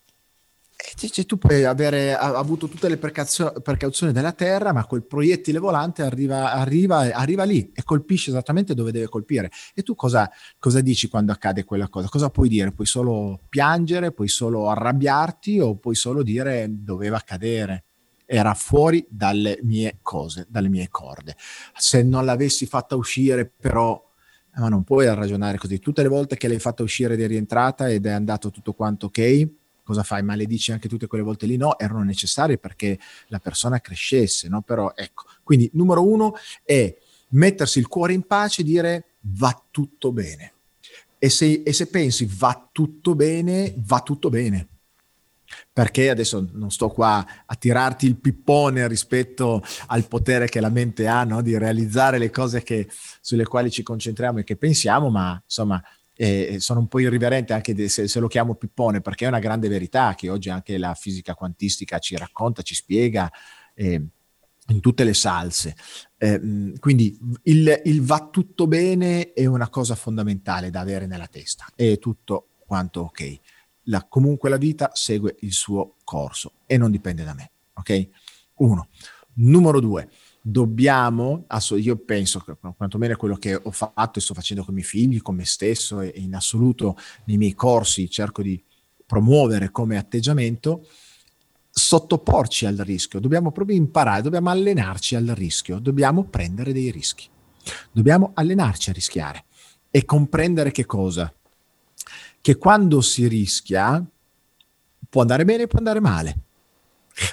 cioè, 0.94 1.26
tu 1.26 1.38
puoi 1.38 1.64
avere 1.64 2.14
avuto 2.14 2.68
tutte 2.68 2.88
le 2.88 2.98
precauzioni 2.98 4.12
della 4.12 4.32
terra, 4.32 4.72
ma 4.72 4.86
quel 4.86 5.04
proiettile 5.04 5.58
volante 5.58 6.02
arriva, 6.02 6.52
arriva, 6.52 6.98
arriva, 7.12 7.42
lì 7.42 7.72
e 7.74 7.82
colpisce 7.82 8.30
esattamente 8.30 8.74
dove 8.74 8.92
deve 8.92 9.08
colpire. 9.08 9.50
E 9.74 9.82
tu 9.82 9.96
cosa, 9.96 10.30
cosa, 10.58 10.80
dici 10.80 11.08
quando 11.08 11.32
accade 11.32 11.64
quella 11.64 11.88
cosa? 11.88 12.08
Cosa 12.08 12.30
puoi 12.30 12.48
dire? 12.48 12.70
Puoi 12.70 12.86
solo 12.86 13.40
piangere, 13.48 14.12
puoi 14.12 14.28
solo 14.28 14.70
arrabbiarti 14.70 15.58
o 15.58 15.76
puoi 15.76 15.96
solo 15.96 16.22
dire 16.22 16.66
doveva 16.70 17.16
accadere? 17.16 17.84
Era 18.24 18.54
fuori 18.54 19.04
dalle 19.10 19.58
mie 19.62 19.98
cose, 20.00 20.46
dalle 20.48 20.68
mie 20.68 20.88
corde. 20.90 21.34
Se 21.74 22.02
non 22.02 22.24
l'avessi 22.24 22.66
fatta 22.66 22.94
uscire, 22.94 23.46
però 23.46 24.04
ma 24.58 24.68
non 24.68 24.82
puoi 24.82 25.06
ragionare 25.14 25.56
così. 25.56 25.78
Tutte 25.78 26.02
le 26.02 26.08
volte 26.08 26.36
che 26.36 26.48
l'hai 26.48 26.58
fatta 26.58 26.82
uscire 26.82 27.14
ed 27.14 27.20
è 27.20 27.26
rientrata 27.26 27.88
ed 27.88 28.06
è 28.06 28.10
andato 28.10 28.50
tutto 28.50 28.72
quanto 28.74 29.06
ok, 29.06 29.48
cosa 29.88 30.02
fai? 30.02 30.22
Maledici 30.22 30.70
anche 30.70 30.86
tutte 30.86 31.06
quelle 31.06 31.24
volte 31.24 31.46
lì? 31.46 31.56
No, 31.56 31.78
erano 31.78 32.02
necessarie 32.02 32.58
perché 32.58 32.98
la 33.28 33.38
persona 33.38 33.80
crescesse, 33.80 34.46
no? 34.46 34.60
Però 34.60 34.92
ecco, 34.94 35.24
quindi 35.42 35.70
numero 35.72 36.06
uno 36.06 36.34
è 36.62 36.94
mettersi 37.30 37.78
il 37.78 37.88
cuore 37.88 38.12
in 38.12 38.26
pace 38.26 38.60
e 38.60 38.64
dire 38.64 39.04
va 39.20 39.64
tutto 39.70 40.12
bene. 40.12 40.52
E 41.18 41.30
se, 41.30 41.62
e 41.64 41.72
se 41.72 41.86
pensi 41.86 42.28
va 42.30 42.68
tutto 42.70 43.14
bene, 43.14 43.72
va 43.78 44.00
tutto 44.00 44.28
bene 44.28 44.68
perché 45.72 46.10
adesso 46.10 46.46
non 46.52 46.70
sto 46.70 46.88
qua 46.88 47.24
a 47.46 47.54
tirarti 47.54 48.04
il 48.04 48.16
pippone 48.16 48.86
rispetto 48.86 49.62
al 49.86 50.06
potere 50.06 50.46
che 50.48 50.60
la 50.60 50.68
mente 50.68 51.06
ha 51.06 51.24
no? 51.24 51.40
di 51.40 51.56
realizzare 51.56 52.18
le 52.18 52.30
cose 52.30 52.62
che, 52.62 52.86
sulle 53.22 53.46
quali 53.46 53.70
ci 53.70 53.82
concentriamo 53.82 54.40
e 54.40 54.44
che 54.44 54.56
pensiamo, 54.56 55.08
ma 55.08 55.40
insomma 55.42 55.82
eh, 56.20 56.56
sono 56.58 56.80
un 56.80 56.88
po' 56.88 56.98
irriverente 56.98 57.52
anche 57.52 57.88
se, 57.88 58.08
se, 58.08 58.18
lo 58.18 58.26
chiamo 58.26 58.56
pippone 58.56 59.00
perché 59.00 59.24
è 59.24 59.28
una 59.28 59.38
grande 59.38 59.68
verità 59.68 60.16
che 60.16 60.28
oggi 60.28 60.50
anche 60.50 60.76
la 60.76 60.94
fisica 60.94 61.36
quantistica 61.36 62.00
ci 62.00 62.16
racconta, 62.16 62.62
ci 62.62 62.74
spiega 62.74 63.30
eh, 63.74 64.04
in 64.66 64.80
tutte 64.80 65.04
le 65.04 65.14
salse. 65.14 65.76
Eh, 66.16 66.72
quindi 66.80 67.16
il, 67.44 67.82
il, 67.84 68.02
va 68.02 68.28
tutto 68.32 68.66
bene 68.66 69.32
è 69.32 69.46
una 69.46 69.68
cosa 69.68 69.94
fondamentale 69.94 70.70
da 70.70 70.80
avere 70.80 71.06
nella 71.06 71.28
testa, 71.28 71.66
è 71.76 72.00
tutto 72.00 72.48
quanto 72.58 73.02
ok. 73.02 73.38
La, 73.84 74.04
comunque 74.08 74.50
la 74.50 74.56
vita 74.56 74.90
segue 74.94 75.36
il 75.40 75.52
suo 75.52 75.98
corso 76.02 76.54
e 76.66 76.76
non 76.76 76.90
dipende 76.90 77.22
da 77.22 77.32
me, 77.32 77.52
ok? 77.74 78.08
Uno. 78.56 78.88
Numero 79.34 79.78
due, 79.78 80.10
dobbiamo, 80.50 81.44
io 81.76 81.96
penso 81.96 82.42
quantomeno 82.76 83.16
quello 83.16 83.36
che 83.36 83.54
ho 83.54 83.70
fatto 83.70 84.18
e 84.18 84.22
sto 84.22 84.32
facendo 84.32 84.64
con 84.64 84.72
i 84.72 84.76
miei 84.76 84.88
figli, 84.88 85.20
con 85.20 85.34
me 85.34 85.44
stesso 85.44 86.00
e 86.00 86.10
in 86.16 86.34
assoluto 86.34 86.96
nei 87.24 87.36
miei 87.36 87.54
corsi 87.54 88.08
cerco 88.08 88.40
di 88.40 88.62
promuovere 89.04 89.70
come 89.70 89.98
atteggiamento, 89.98 90.86
sottoporci 91.70 92.64
al 92.64 92.76
rischio, 92.76 93.20
dobbiamo 93.20 93.52
proprio 93.52 93.76
imparare, 93.76 94.22
dobbiamo 94.22 94.48
allenarci 94.48 95.16
al 95.16 95.26
rischio, 95.26 95.78
dobbiamo 95.80 96.24
prendere 96.24 96.72
dei 96.72 96.90
rischi, 96.90 97.28
dobbiamo 97.92 98.30
allenarci 98.32 98.88
a 98.88 98.94
rischiare 98.94 99.44
e 99.90 100.06
comprendere 100.06 100.70
che 100.70 100.86
cosa? 100.86 101.32
Che 102.40 102.56
quando 102.56 103.02
si 103.02 103.28
rischia 103.28 104.02
può 105.10 105.20
andare 105.20 105.44
bene, 105.44 105.66
può 105.66 105.78
andare 105.78 106.00
male, 106.00 106.38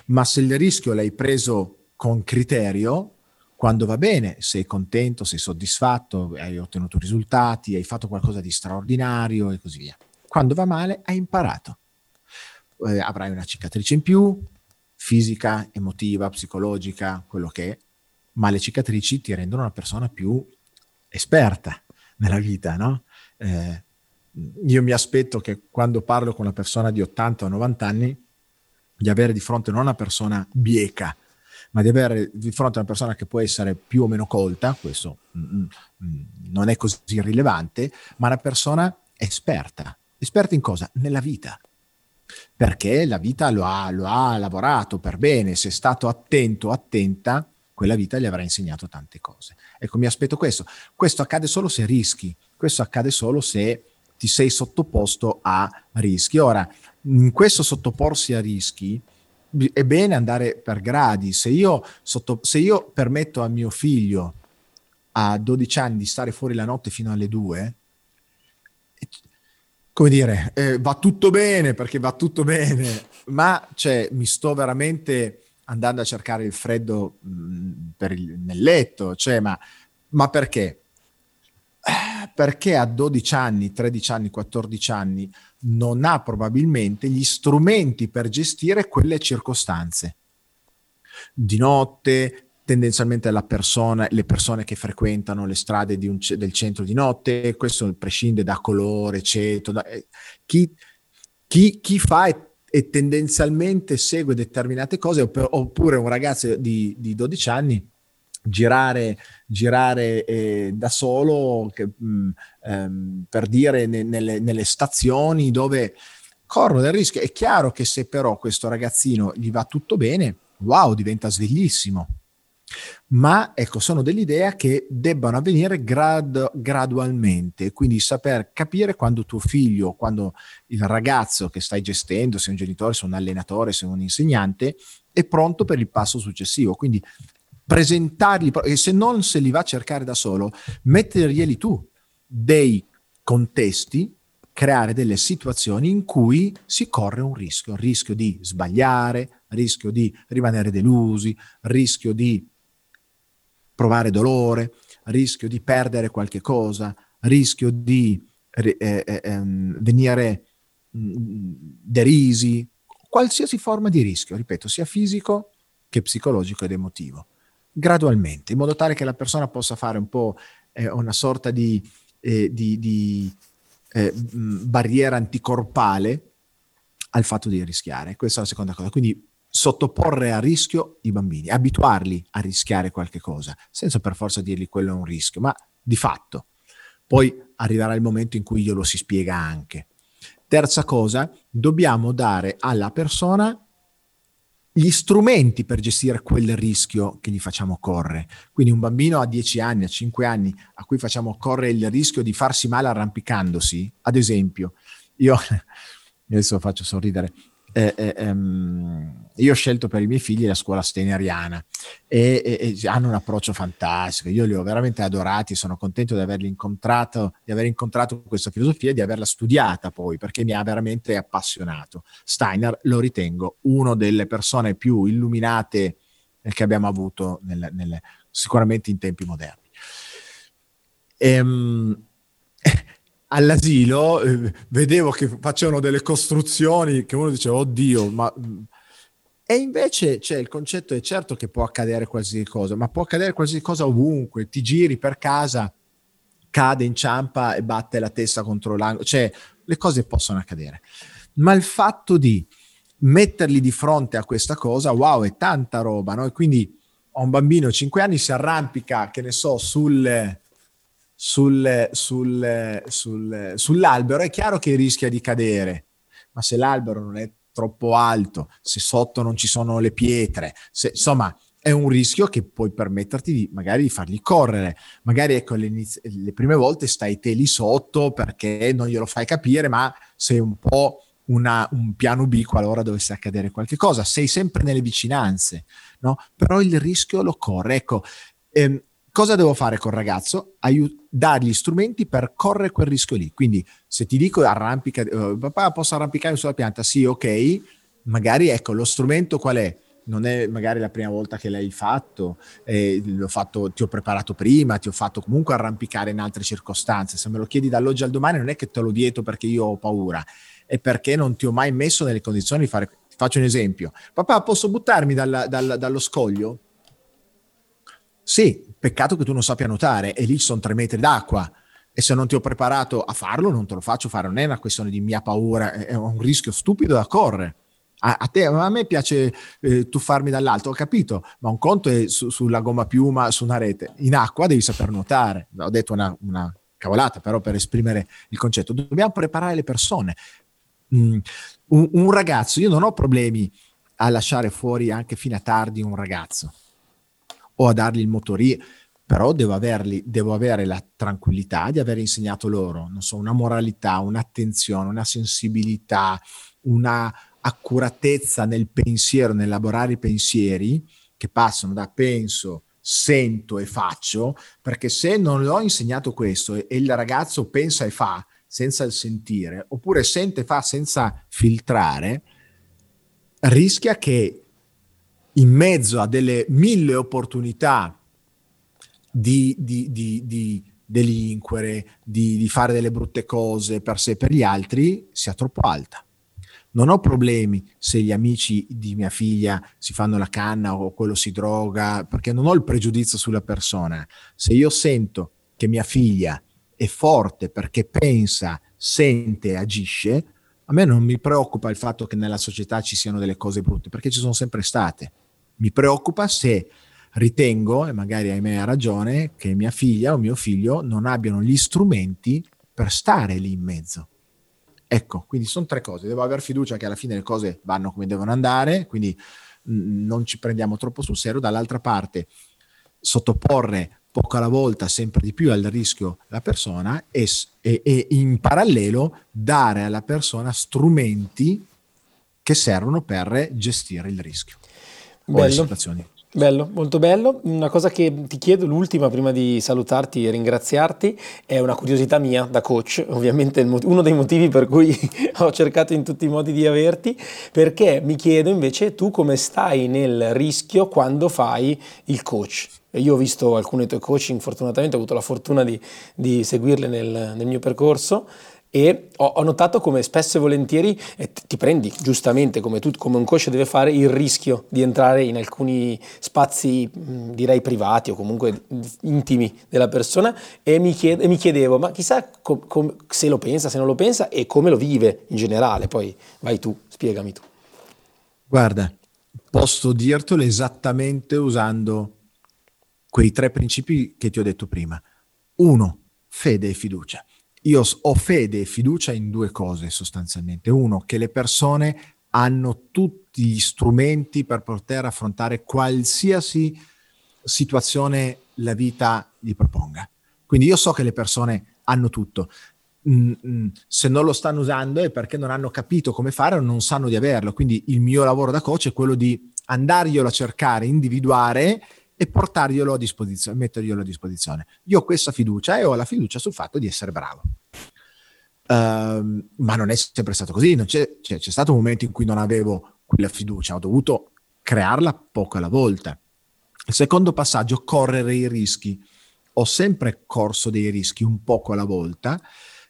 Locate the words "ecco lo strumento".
298.50-299.40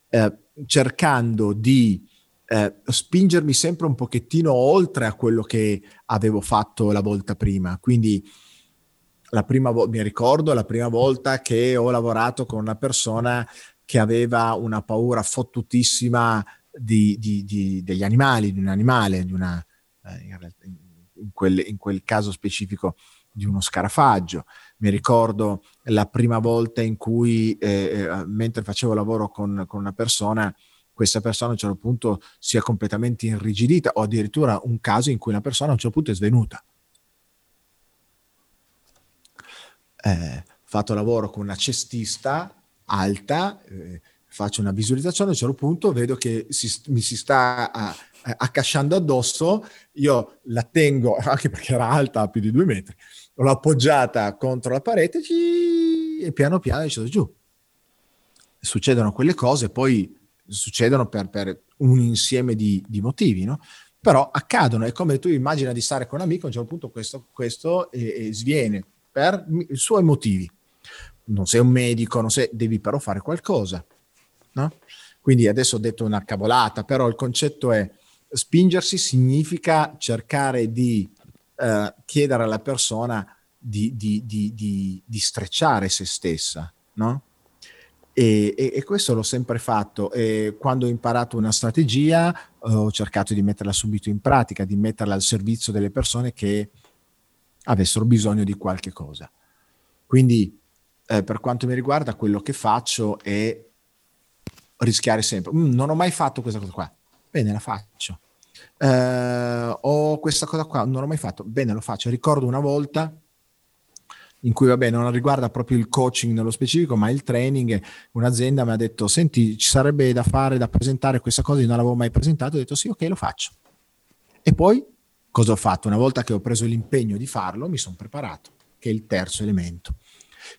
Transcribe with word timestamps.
eh, 0.09 0.37
cercando 0.65 1.53
di 1.53 2.07
eh, 2.47 2.75
spingermi 2.85 3.53
sempre 3.53 3.87
un 3.87 3.95
pochettino 3.95 4.53
oltre 4.53 5.05
a 5.05 5.13
quello 5.13 5.41
che 5.43 5.81
avevo 6.05 6.41
fatto 6.41 6.91
la 6.91 7.01
volta 7.01 7.35
prima. 7.35 7.77
Quindi 7.79 8.23
la 9.29 9.43
prima 9.43 9.71
vo- 9.71 9.87
mi 9.87 10.01
ricordo 10.01 10.53
la 10.53 10.63
prima 10.63 10.87
volta 10.87 11.41
che 11.41 11.75
ho 11.75 11.89
lavorato 11.89 12.45
con 12.45 12.59
una 12.59 12.75
persona 12.75 13.47
che 13.83 13.99
aveva 13.99 14.53
una 14.53 14.81
paura 14.81 15.21
fottutissima 15.23 16.43
di, 16.71 17.17
di, 17.19 17.43
di, 17.45 17.83
degli 17.83 18.03
animali, 18.03 18.51
di 18.51 18.59
un 18.59 18.67
animale, 18.67 19.23
di 19.23 19.31
una, 19.31 19.63
eh, 20.05 20.37
in, 21.15 21.29
quel, 21.31 21.63
in, 21.67 21.77
quel, 21.77 22.03
caso 22.03 22.31
specifico 22.31 22.95
di 23.31 23.45
uno 23.45 23.61
scarafaggio. 23.61 24.45
Mi 24.77 24.89
ricordo 24.89 25.63
la 25.83 26.05
prima 26.05 26.39
volta 26.39 26.81
in 26.81 26.97
cui, 26.97 27.55
eh, 27.57 28.07
eh, 28.09 28.25
mentre 28.25 28.63
facevo 28.63 28.93
lavoro 28.93 29.29
con, 29.29 29.65
con, 29.67 29.79
una 29.79 29.93
persona, 29.93 30.53
questa 30.91 31.21
persona 31.21 31.51
a 31.51 31.53
un 31.53 31.59
certo 31.59 31.75
punto 31.75 32.21
si 32.39 32.57
è 32.57 32.59
completamente 32.59 33.27
irrigidita, 33.27 33.91
o 33.93 34.01
addirittura 34.01 34.59
un 34.63 34.79
caso 34.79 35.11
in 35.11 35.17
cui 35.17 35.31
una 35.31 35.41
persona 35.41 35.69
a 35.69 35.73
un 35.73 35.79
certo 35.79 35.95
punto 35.95 36.11
è 36.11 36.15
svenuta 36.15 36.63
eh, 40.05 40.43
fatto 40.63 40.93
lavoro 40.93 41.29
con 41.29 41.43
una 41.43 41.55
cestista 41.55 42.53
alta, 42.85 43.61
eh, 43.63 44.01
faccio 44.27 44.61
una 44.61 44.71
visualizzazione, 44.71 45.31
a 45.31 45.33
un 45.33 45.39
certo 45.39 45.55
punto 45.55 45.91
vedo 45.91 46.15
che 46.15 46.45
si, 46.49 46.71
mi 46.87 47.01
si 47.01 47.17
sta 47.17 47.71
a, 47.71 47.95
accasciando 48.37 48.95
addosso, 48.95 49.65
io 49.93 50.39
la 50.43 50.61
tengo, 50.61 51.15
anche 51.25 51.49
perché 51.49 51.73
era 51.73 51.89
alta 51.89 52.29
più 52.29 52.39
di 52.39 52.51
due 52.51 52.65
metri, 52.65 52.95
l'ho 53.33 53.49
appoggiata 53.49 54.35
contro 54.35 54.73
la 54.73 54.81
parete 54.81 55.21
e 56.21 56.31
piano 56.31 56.59
piano 56.59 56.83
è 56.83 56.89
sceso 56.89 57.07
giù. 57.07 57.33
Succedono 58.59 59.11
quelle 59.11 59.33
cose, 59.33 59.69
poi 59.69 60.15
succedono 60.47 61.07
per, 61.07 61.29
per 61.29 61.63
un 61.77 61.99
insieme 61.99 62.55
di, 62.55 62.83
di 62.87 63.01
motivi, 63.01 63.43
no? 63.43 63.59
però 63.99 64.29
accadono, 64.31 64.85
è 64.85 64.91
come 64.91 65.17
tu 65.17 65.29
immagina 65.29 65.71
di 65.71 65.81
stare 65.81 66.05
con 66.05 66.19
un 66.19 66.25
amico, 66.25 66.45
a 66.45 66.47
un 66.47 66.53
certo 66.53 66.67
punto 66.67 66.89
questo, 66.91 67.27
questo 67.31 67.91
eh, 67.91 68.29
sviene 68.31 68.83
per 69.15 69.45
i 69.69 69.77
suoi 69.77 70.03
motivi. 70.03 70.51
Non 71.27 71.45
sei 71.45 71.61
un 71.61 71.69
medico, 71.69 72.19
non 72.19 72.29
sei, 72.29 72.49
devi 72.51 72.81
però 72.81 72.99
fare 72.99 73.21
qualcosa. 73.21 73.81
No? 74.55 74.73
Quindi 75.21 75.47
adesso 75.47 75.77
ho 75.77 75.79
detto 75.79 76.03
una 76.03 76.25
cavolata, 76.25 76.83
però 76.83 77.07
il 77.07 77.15
concetto 77.15 77.71
è 77.71 77.89
spingersi 78.29 78.97
significa 78.97 79.95
cercare 79.97 80.69
di 80.69 81.09
eh, 81.55 81.93
chiedere 82.03 82.43
alla 82.43 82.59
persona 82.59 83.25
di, 83.57 83.95
di, 83.95 84.23
di, 84.25 85.01
di 85.05 85.19
strecciare 85.19 85.87
se 85.87 86.03
stessa, 86.03 86.71
no? 86.95 87.21
E, 88.11 88.53
e, 88.57 88.71
e, 88.75 88.83
questo 88.83 89.13
l'ho 89.13 89.23
sempre 89.23 89.59
fatto. 89.59 90.11
E 90.11 90.57
quando 90.59 90.87
ho 90.87 90.89
imparato 90.89 91.37
una 91.37 91.53
strategia, 91.53 92.37
ho 92.59 92.91
cercato 92.91 93.33
di 93.33 93.41
metterla 93.41 93.73
subito 93.73 94.09
in 94.09 94.19
pratica, 94.19 94.65
di 94.65 94.75
metterla 94.75 95.13
al 95.13 95.21
servizio 95.21 95.71
delle 95.71 95.89
persone 95.89 96.33
che 96.33 96.69
avessero 97.65 98.05
bisogno 98.05 98.43
di 98.43 98.53
qualche 98.53 98.91
cosa. 98.91 99.29
Quindi, 100.05 100.59
eh, 101.07 101.23
per 101.23 101.39
quanto 101.39 101.67
mi 101.67 101.73
riguarda, 101.73 102.15
quello 102.15 102.39
che 102.41 102.53
faccio 102.53 103.19
è 103.19 103.63
rischiare 104.77 105.21
sempre. 105.21 105.51
Mm, 105.53 105.73
non 105.73 105.89
ho 105.89 105.95
mai 105.95 106.11
fatto 106.11 106.41
questa 106.41 106.59
cosa 106.59 106.71
qua. 106.71 106.93
Bene, 107.29 107.51
la 107.51 107.59
faccio. 107.59 108.19
Eh, 108.77 109.77
ho 109.81 110.19
questa 110.19 110.45
cosa 110.45 110.65
qua, 110.65 110.85
non 110.85 111.01
l'ho 111.01 111.07
mai 111.07 111.17
fatto. 111.17 111.43
Bene, 111.43 111.73
lo 111.73 111.81
faccio. 111.81 112.09
Ricordo 112.09 112.45
una 112.45 112.59
volta 112.59 113.13
in 114.41 114.53
cui, 114.53 114.67
vabbè, 114.67 114.91
non 114.91 115.09
riguarda 115.11 115.49
proprio 115.49 115.77
il 115.77 115.89
coaching 115.89 116.33
nello 116.33 116.51
specifico, 116.51 116.95
ma 116.95 117.09
il 117.09 117.23
training, 117.23 117.81
un'azienda 118.11 118.63
mi 118.63 118.71
ha 118.71 118.75
detto, 118.75 119.07
senti, 119.07 119.57
ci 119.57 119.69
sarebbe 119.69 120.13
da 120.13 120.23
fare, 120.23 120.57
da 120.57 120.67
presentare 120.67 121.19
questa 121.19 121.41
cosa, 121.41 121.61
io 121.61 121.67
non 121.67 121.77
l'avevo 121.77 121.95
mai 121.95 122.11
presentato, 122.11 122.55
ho 122.55 122.59
detto 122.59 122.75
sì, 122.75 122.87
ok, 122.87 123.01
lo 123.01 123.15
faccio. 123.15 123.51
E 124.43 124.53
poi 124.53 124.85
Cosa 125.35 125.51
ho 125.51 125.57
fatto? 125.57 125.89
Una 125.89 125.97
volta 125.97 126.23
che 126.23 126.31
ho 126.31 126.39
preso 126.39 126.63
l'impegno 126.63 127.17
di 127.17 127.27
farlo, 127.27 127.67
mi 127.67 127.77
sono 127.77 127.97
preparato. 127.97 128.51
che 128.79 128.89
è 128.89 128.93
il 128.93 129.05
terzo 129.05 129.43
elemento. 129.43 129.97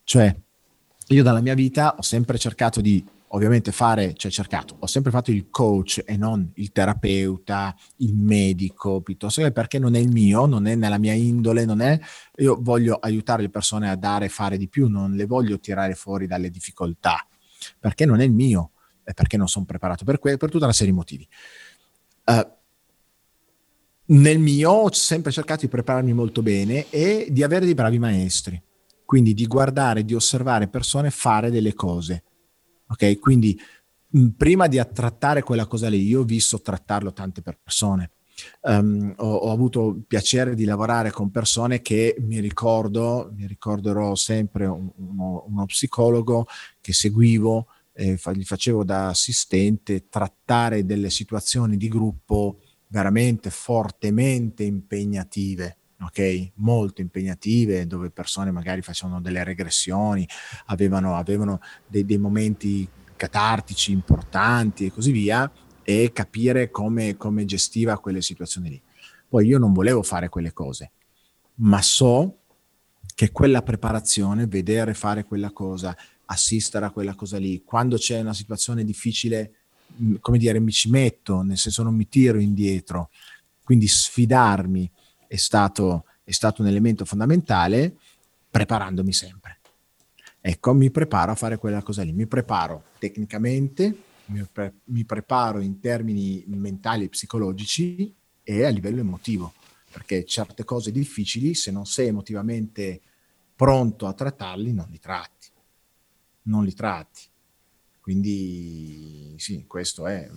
Cioè, 0.05 0.39
io 1.07 1.23
dalla 1.23 1.41
mia 1.41 1.55
vita 1.55 1.95
ho 1.97 2.03
sempre 2.03 2.37
cercato 2.37 2.83
di 2.83 3.03
ovviamente 3.29 3.73
fare, 3.73 4.13
cioè 4.13 4.31
cercato, 4.31 4.77
ho 4.79 4.87
sempre 4.87 5.11
fatto 5.11 5.31
il 5.31 5.49
coach 5.49 6.03
e 6.05 6.19
non 6.19 6.51
il 6.57 6.73
terapeuta, 6.73 7.75
il 7.99 8.15
medico, 8.17 9.01
piuttosto 9.01 9.41
che 9.41 9.51
perché 9.51 9.79
non 9.79 9.95
è 9.95 9.99
il 9.99 10.11
mio, 10.11 10.45
non 10.45 10.67
è 10.67 10.75
nella 10.75 10.99
mia 10.99 11.15
indole, 11.15 11.65
non 11.65 11.81
è, 11.81 11.99
io 12.37 12.59
voglio 12.61 12.97
aiutare 12.97 13.41
le 13.41 13.49
persone 13.49 13.89
a 13.89 13.97
dare 13.97 14.29
fare 14.29 14.59
di 14.59 14.69
più, 14.69 14.89
non 14.89 15.13
le 15.13 15.25
voglio 15.25 15.59
tirare 15.59 15.95
fuori 15.95 16.27
dalle 16.27 16.51
difficoltà, 16.51 17.27
perché 17.79 18.05
non 18.05 18.21
è 18.21 18.25
il 18.25 18.33
mio, 18.33 18.73
e 19.05 19.15
perché 19.15 19.39
non 19.39 19.49
sono 19.49 19.65
preparato 19.65 20.05
per 20.05 20.19
quello, 20.19 20.37
per 20.37 20.51
tutta 20.51 20.65
una 20.65 20.75
serie 20.75 20.93
di 20.93 20.99
motivi. 20.99 21.27
Uh, 22.27 22.56
nel 24.07 24.39
mio 24.39 24.71
ho 24.71 24.93
sempre 24.93 25.33
cercato 25.33 25.63
di 25.63 25.69
prepararmi 25.69 26.13
molto 26.13 26.43
bene 26.43 26.89
e 26.91 27.29
di 27.31 27.43
avere 27.43 27.65
dei 27.65 27.75
bravi 27.75 27.99
maestri, 27.99 28.61
quindi 29.05 29.35
di 29.35 29.47
guardare, 29.47 30.05
di 30.05 30.15
osservare 30.15 30.69
persone 30.69 31.11
fare 31.11 31.51
delle 31.51 31.75
cose. 31.75 32.25
Ok, 32.89 33.19
quindi 33.19 33.59
prima 34.37 34.67
di 34.69 34.81
trattare 34.93 35.43
quella 35.43 35.67
cosa 35.67 35.89
lì, 35.89 36.07
io 36.07 36.21
ho 36.21 36.25
visto 36.25 36.61
trattarlo 36.61 37.13
tante 37.13 37.43
persone. 37.43 38.13
Um, 38.61 39.15
ho, 39.17 39.35
ho, 39.35 39.51
avuto 39.51 39.95
il 39.97 40.05
piacere 40.07 40.55
di 40.55 40.67
lavorare 40.67 41.11
con 41.11 41.31
persone 41.31 41.81
che 41.81 42.17
mi 42.19 42.39
ricordo, 42.39 43.33
mi 43.35 43.47
ricorderò 43.47 44.15
sempre 44.15 44.67
un, 44.67 44.91
uno, 44.95 45.45
uno, 45.49 45.65
psicologo 45.65 46.47
che 46.83 46.93
seguivo, 46.93 47.67
eh, 47.95 48.19
fa, 48.19 48.33
gli 48.33 48.45
facevo 48.45 48.85
da 48.85 49.09
assistente, 49.09 50.09
trattare 50.11 50.85
delle 50.85 51.09
situazioni 51.09 51.79
di 51.79 51.89
gruppo 51.89 52.59
veramente 52.97 53.51
fortemente 53.51 54.65
impegnative 54.65 55.77
ok? 55.99 56.53
Molto 56.57 57.01
impegnative, 57.01 57.87
dove 57.87 58.11
persone 58.11 58.51
magari 58.51 58.83
facevano 58.83 59.21
delle 59.21 59.43
regressioni, 59.45 60.29
avevano, 60.67 61.17
avevano 61.17 61.61
dei, 61.87 62.05
dei, 62.05 62.19
momenti 62.19 62.87
catartici 63.17 63.93
importanti 63.93 64.87
e 64.87 64.93
così 64.93 65.11
via, 65.11 65.51
e 65.83 66.13
capire 66.13 66.71
come, 66.71 67.17
come 67.17 67.47
gestiva 67.47 67.99
quelle 67.99 68.21
situazioni 68.21 68.69
lì. 68.69 68.83
Poi 69.29 69.47
io 69.47 69.59
non 69.59 69.73
volevo 69.73 70.03
fare 70.03 70.29
quelle 70.29 70.53
cose, 70.53 70.93
ma 71.57 71.81
so 71.81 72.41
che 73.15 73.33
quella 73.33 73.63
preparazione, 73.63 74.47
vedere 74.47 74.93
fare 74.93 75.25
quella 75.25 75.51
cosa, 75.51 75.97
assistere 76.27 76.85
a 76.85 76.91
quella 76.91 77.15
cosa 77.15 77.39
lì, 77.39 77.63
quando 77.65 77.97
c'è 77.97 78.21
una 78.21 78.35
situazione 78.35 78.85
difficile, 78.85 79.56
come 80.21 80.39
dire, 80.39 80.61
mi 80.61 80.73
ci 80.73 80.91
metto, 80.91 81.43
nel 81.43 81.59
senso 81.59 81.83
non 81.83 81.95
mi 81.95 82.09
tiro 82.09 82.39
indietro, 82.39 83.11
quindi 83.63 83.89
sfidarmi, 83.89 84.91
è 85.27 85.37
stato, 85.37 86.05
è 86.23 86.31
stato 86.31 86.63
un 86.63 86.69
elemento 86.69 87.05
fondamentale 87.05 87.97
preparandomi 88.51 89.13
sempre. 89.13 89.59
Ecco, 90.41 90.75
mi 90.75 90.91
preparo 90.91 91.33
a 91.33 91.35
fare 91.35 91.59
quella 91.59 91.83
cosa 91.83 92.03
lì, 92.03 92.13
mi 92.13 92.27
preparo 92.27 92.85
tecnicamente, 92.99 94.03
mi, 94.27 94.47
pre- 94.51 94.75
mi 94.85 95.05
preparo 95.05 95.61
in 95.61 95.81
termini 95.81 96.45
mentali 96.47 97.05
e 97.05 97.09
psicologici 97.09 98.15
e 98.43 98.65
a 98.65 98.69
livello 98.69 99.01
emotivo, 99.01 99.53
perché 99.91 100.25
certe 100.25 100.65
cose 100.65 100.93
difficili, 100.93 101.55
se 101.55 101.71
non 101.71 101.87
sei 101.87 102.09
emotivamente 102.09 103.01
pronto 103.57 104.07
a 104.07 104.13
trattarli, 104.13 104.73
non 104.73 104.87
li 104.91 105.01
tratti. 105.01 105.49
Non 106.43 106.65
li 106.65 106.75
tratti. 106.75 107.23
Quindi 108.07 109.35
sì, 109.37 109.65
questo 109.67 110.07
è, 110.07 110.31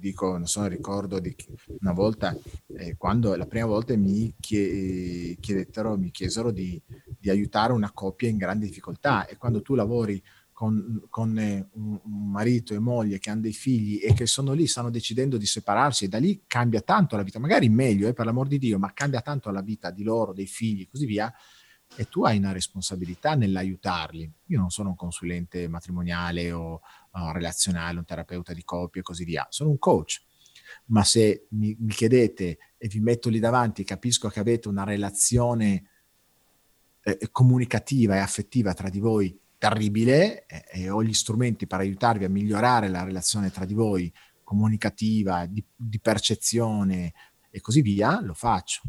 dico, 0.00 0.32
non 0.32 0.48
so, 0.48 0.66
ricordo 0.66 1.20
di 1.20 1.32
una 1.78 1.92
volta, 1.92 2.36
eh, 2.76 2.96
quando 2.96 3.36
la 3.36 3.46
prima 3.46 3.66
volta 3.66 3.96
mi 3.96 4.34
chiedettero, 4.40 5.96
mi 5.96 6.10
chiesero 6.10 6.50
di, 6.50 6.82
di, 7.16 7.30
aiutare 7.30 7.72
una 7.72 7.92
coppia 7.92 8.28
in 8.28 8.36
grande 8.36 8.66
difficoltà 8.66 9.26
e 9.26 9.36
quando 9.36 9.62
tu 9.62 9.76
lavori 9.76 10.20
con, 10.50 11.04
con 11.08 11.38
eh, 11.38 11.68
un, 11.74 12.00
un, 12.02 12.30
marito 12.32 12.74
e 12.74 12.80
moglie 12.80 13.20
che 13.20 13.30
hanno 13.30 13.42
dei 13.42 13.52
figli 13.52 14.00
e 14.02 14.12
che 14.12 14.26
sono 14.26 14.52
lì, 14.52 14.66
stanno 14.66 14.90
decidendo 14.90 15.36
di 15.36 15.46
separarsi 15.46 16.06
e 16.06 16.08
da 16.08 16.18
lì 16.18 16.42
cambia 16.48 16.80
tanto 16.80 17.14
la 17.14 17.22
vita, 17.22 17.38
magari 17.38 17.68
meglio, 17.68 18.08
eh, 18.08 18.12
per 18.12 18.26
l'amor 18.26 18.48
di 18.48 18.58
Dio, 18.58 18.80
ma 18.80 18.92
cambia 18.92 19.20
tanto 19.20 19.52
la 19.52 19.62
vita 19.62 19.92
di 19.92 20.02
loro, 20.02 20.32
dei 20.32 20.46
figli 20.46 20.80
e 20.80 20.88
così 20.90 21.06
via, 21.06 21.32
e 21.96 22.08
tu 22.08 22.24
hai 22.24 22.38
una 22.38 22.52
responsabilità 22.52 23.34
nell'aiutarli. 23.34 24.30
Io 24.46 24.58
non 24.58 24.70
sono 24.70 24.90
un 24.90 24.96
consulente 24.96 25.68
matrimoniale 25.68 26.52
o, 26.52 26.80
o 27.10 27.32
relazionale, 27.32 27.98
un 27.98 28.04
terapeuta 28.04 28.52
di 28.52 28.64
coppia 28.64 29.00
e 29.00 29.04
così 29.04 29.24
via, 29.24 29.46
sono 29.50 29.70
un 29.70 29.78
coach. 29.78 30.22
Ma 30.86 31.04
se 31.04 31.46
mi, 31.50 31.76
mi 31.78 31.92
chiedete 31.92 32.58
e 32.76 32.88
vi 32.88 33.00
metto 33.00 33.28
lì 33.28 33.38
davanti, 33.38 33.84
capisco 33.84 34.28
che 34.28 34.40
avete 34.40 34.68
una 34.68 34.84
relazione 34.84 35.84
eh, 37.02 37.28
comunicativa 37.30 38.16
e 38.16 38.18
affettiva 38.18 38.74
tra 38.74 38.88
di 38.88 38.98
voi 38.98 39.38
terribile 39.56 40.46
eh, 40.46 40.64
e 40.72 40.90
ho 40.90 41.02
gli 41.02 41.14
strumenti 41.14 41.66
per 41.66 41.80
aiutarvi 41.80 42.24
a 42.24 42.30
migliorare 42.30 42.88
la 42.88 43.04
relazione 43.04 43.50
tra 43.50 43.64
di 43.64 43.74
voi 43.74 44.12
comunicativa, 44.42 45.46
di, 45.46 45.64
di 45.74 46.00
percezione 46.00 47.14
e 47.50 47.60
così 47.60 47.80
via, 47.80 48.20
lo 48.20 48.34
faccio. 48.34 48.82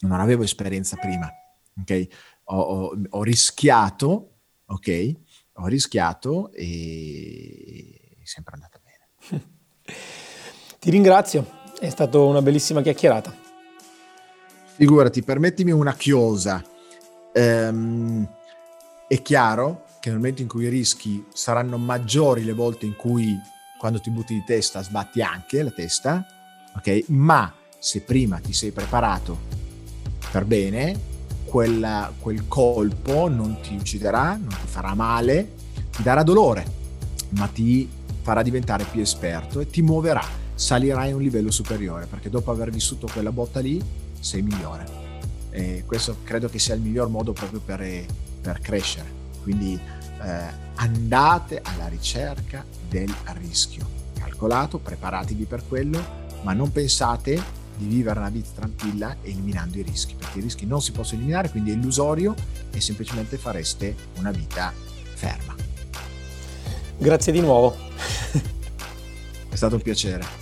Non 0.00 0.20
avevo 0.20 0.42
esperienza 0.42 0.96
prima 0.96 1.32
ok? 1.80 2.06
Ho, 2.44 2.60
ho, 2.60 3.02
ho 3.10 3.22
rischiato, 3.22 4.40
ok? 4.66 5.12
Ho 5.54 5.66
rischiato 5.66 6.50
e 6.52 8.18
è 8.22 8.26
sempre 8.26 8.54
andata 8.54 8.80
bene. 8.82 9.50
Ti 10.78 10.90
ringrazio, 10.90 11.48
è 11.78 11.88
stata 11.90 12.18
una 12.18 12.42
bellissima 12.42 12.82
chiacchierata. 12.82 13.34
Figurati, 14.74 15.22
permettimi 15.22 15.70
una 15.70 15.94
chiosa. 15.94 16.64
Um, 17.34 18.28
è 19.06 19.22
chiaro 19.22 19.84
che 20.00 20.08
nel 20.08 20.18
momento 20.18 20.42
in 20.42 20.48
cui 20.48 20.64
i 20.64 20.68
rischi 20.68 21.24
saranno 21.32 21.78
maggiori 21.78 22.44
le 22.44 22.52
volte 22.52 22.86
in 22.86 22.96
cui 22.96 23.38
quando 23.78 24.00
ti 24.00 24.10
butti 24.10 24.34
di 24.34 24.44
testa 24.44 24.82
sbatti 24.82 25.22
anche 25.22 25.62
la 25.62 25.70
testa, 25.70 26.26
ok? 26.76 27.04
Ma 27.08 27.52
se 27.78 28.02
prima 28.02 28.38
ti 28.38 28.52
sei 28.52 28.70
preparato 28.70 29.38
per 30.30 30.44
bene, 30.44 31.11
quella, 31.52 32.10
quel 32.18 32.48
colpo 32.48 33.28
non 33.28 33.58
ti 33.60 33.74
ucciderà, 33.74 34.38
non 34.38 34.48
ti 34.48 34.66
farà 34.66 34.94
male, 34.94 35.52
ti 35.90 36.02
darà 36.02 36.22
dolore, 36.22 36.64
ma 37.36 37.46
ti 37.46 37.86
farà 38.22 38.40
diventare 38.42 38.84
più 38.84 39.02
esperto 39.02 39.60
e 39.60 39.66
ti 39.66 39.82
muoverà, 39.82 40.24
salirai 40.54 41.10
a 41.10 41.14
un 41.14 41.20
livello 41.20 41.50
superiore, 41.50 42.06
perché 42.06 42.30
dopo 42.30 42.50
aver 42.50 42.70
vissuto 42.70 43.06
quella 43.12 43.32
botta 43.32 43.60
lì 43.60 43.78
sei 44.18 44.40
migliore. 44.40 44.86
E 45.50 45.84
questo 45.84 46.16
credo 46.24 46.48
che 46.48 46.58
sia 46.58 46.74
il 46.74 46.80
miglior 46.80 47.10
modo 47.10 47.34
proprio 47.34 47.60
per, 47.60 48.06
per 48.40 48.58
crescere. 48.60 49.12
Quindi 49.42 49.78
eh, 50.22 50.44
andate 50.76 51.60
alla 51.62 51.88
ricerca 51.88 52.64
del 52.88 53.14
rischio. 53.42 53.86
Calcolato, 54.18 54.78
preparatevi 54.78 55.44
per 55.44 55.64
quello, 55.68 56.02
ma 56.44 56.54
non 56.54 56.72
pensate 56.72 57.60
di 57.76 57.86
vivere 57.86 58.18
una 58.18 58.28
vita 58.28 58.50
tranquilla 58.54 59.16
eliminando 59.22 59.78
i 59.78 59.82
rischi, 59.82 60.14
perché 60.14 60.38
i 60.38 60.42
rischi 60.42 60.66
non 60.66 60.80
si 60.82 60.92
possono 60.92 61.18
eliminare, 61.18 61.50
quindi 61.50 61.70
è 61.70 61.74
illusorio 61.74 62.34
e 62.70 62.80
semplicemente 62.80 63.36
fareste 63.38 63.94
una 64.18 64.30
vita 64.30 64.72
ferma. 65.14 65.54
Grazie 66.98 67.32
di 67.32 67.40
nuovo. 67.40 67.76
è 69.48 69.56
stato 69.56 69.76
un 69.76 69.82
piacere. 69.82 70.41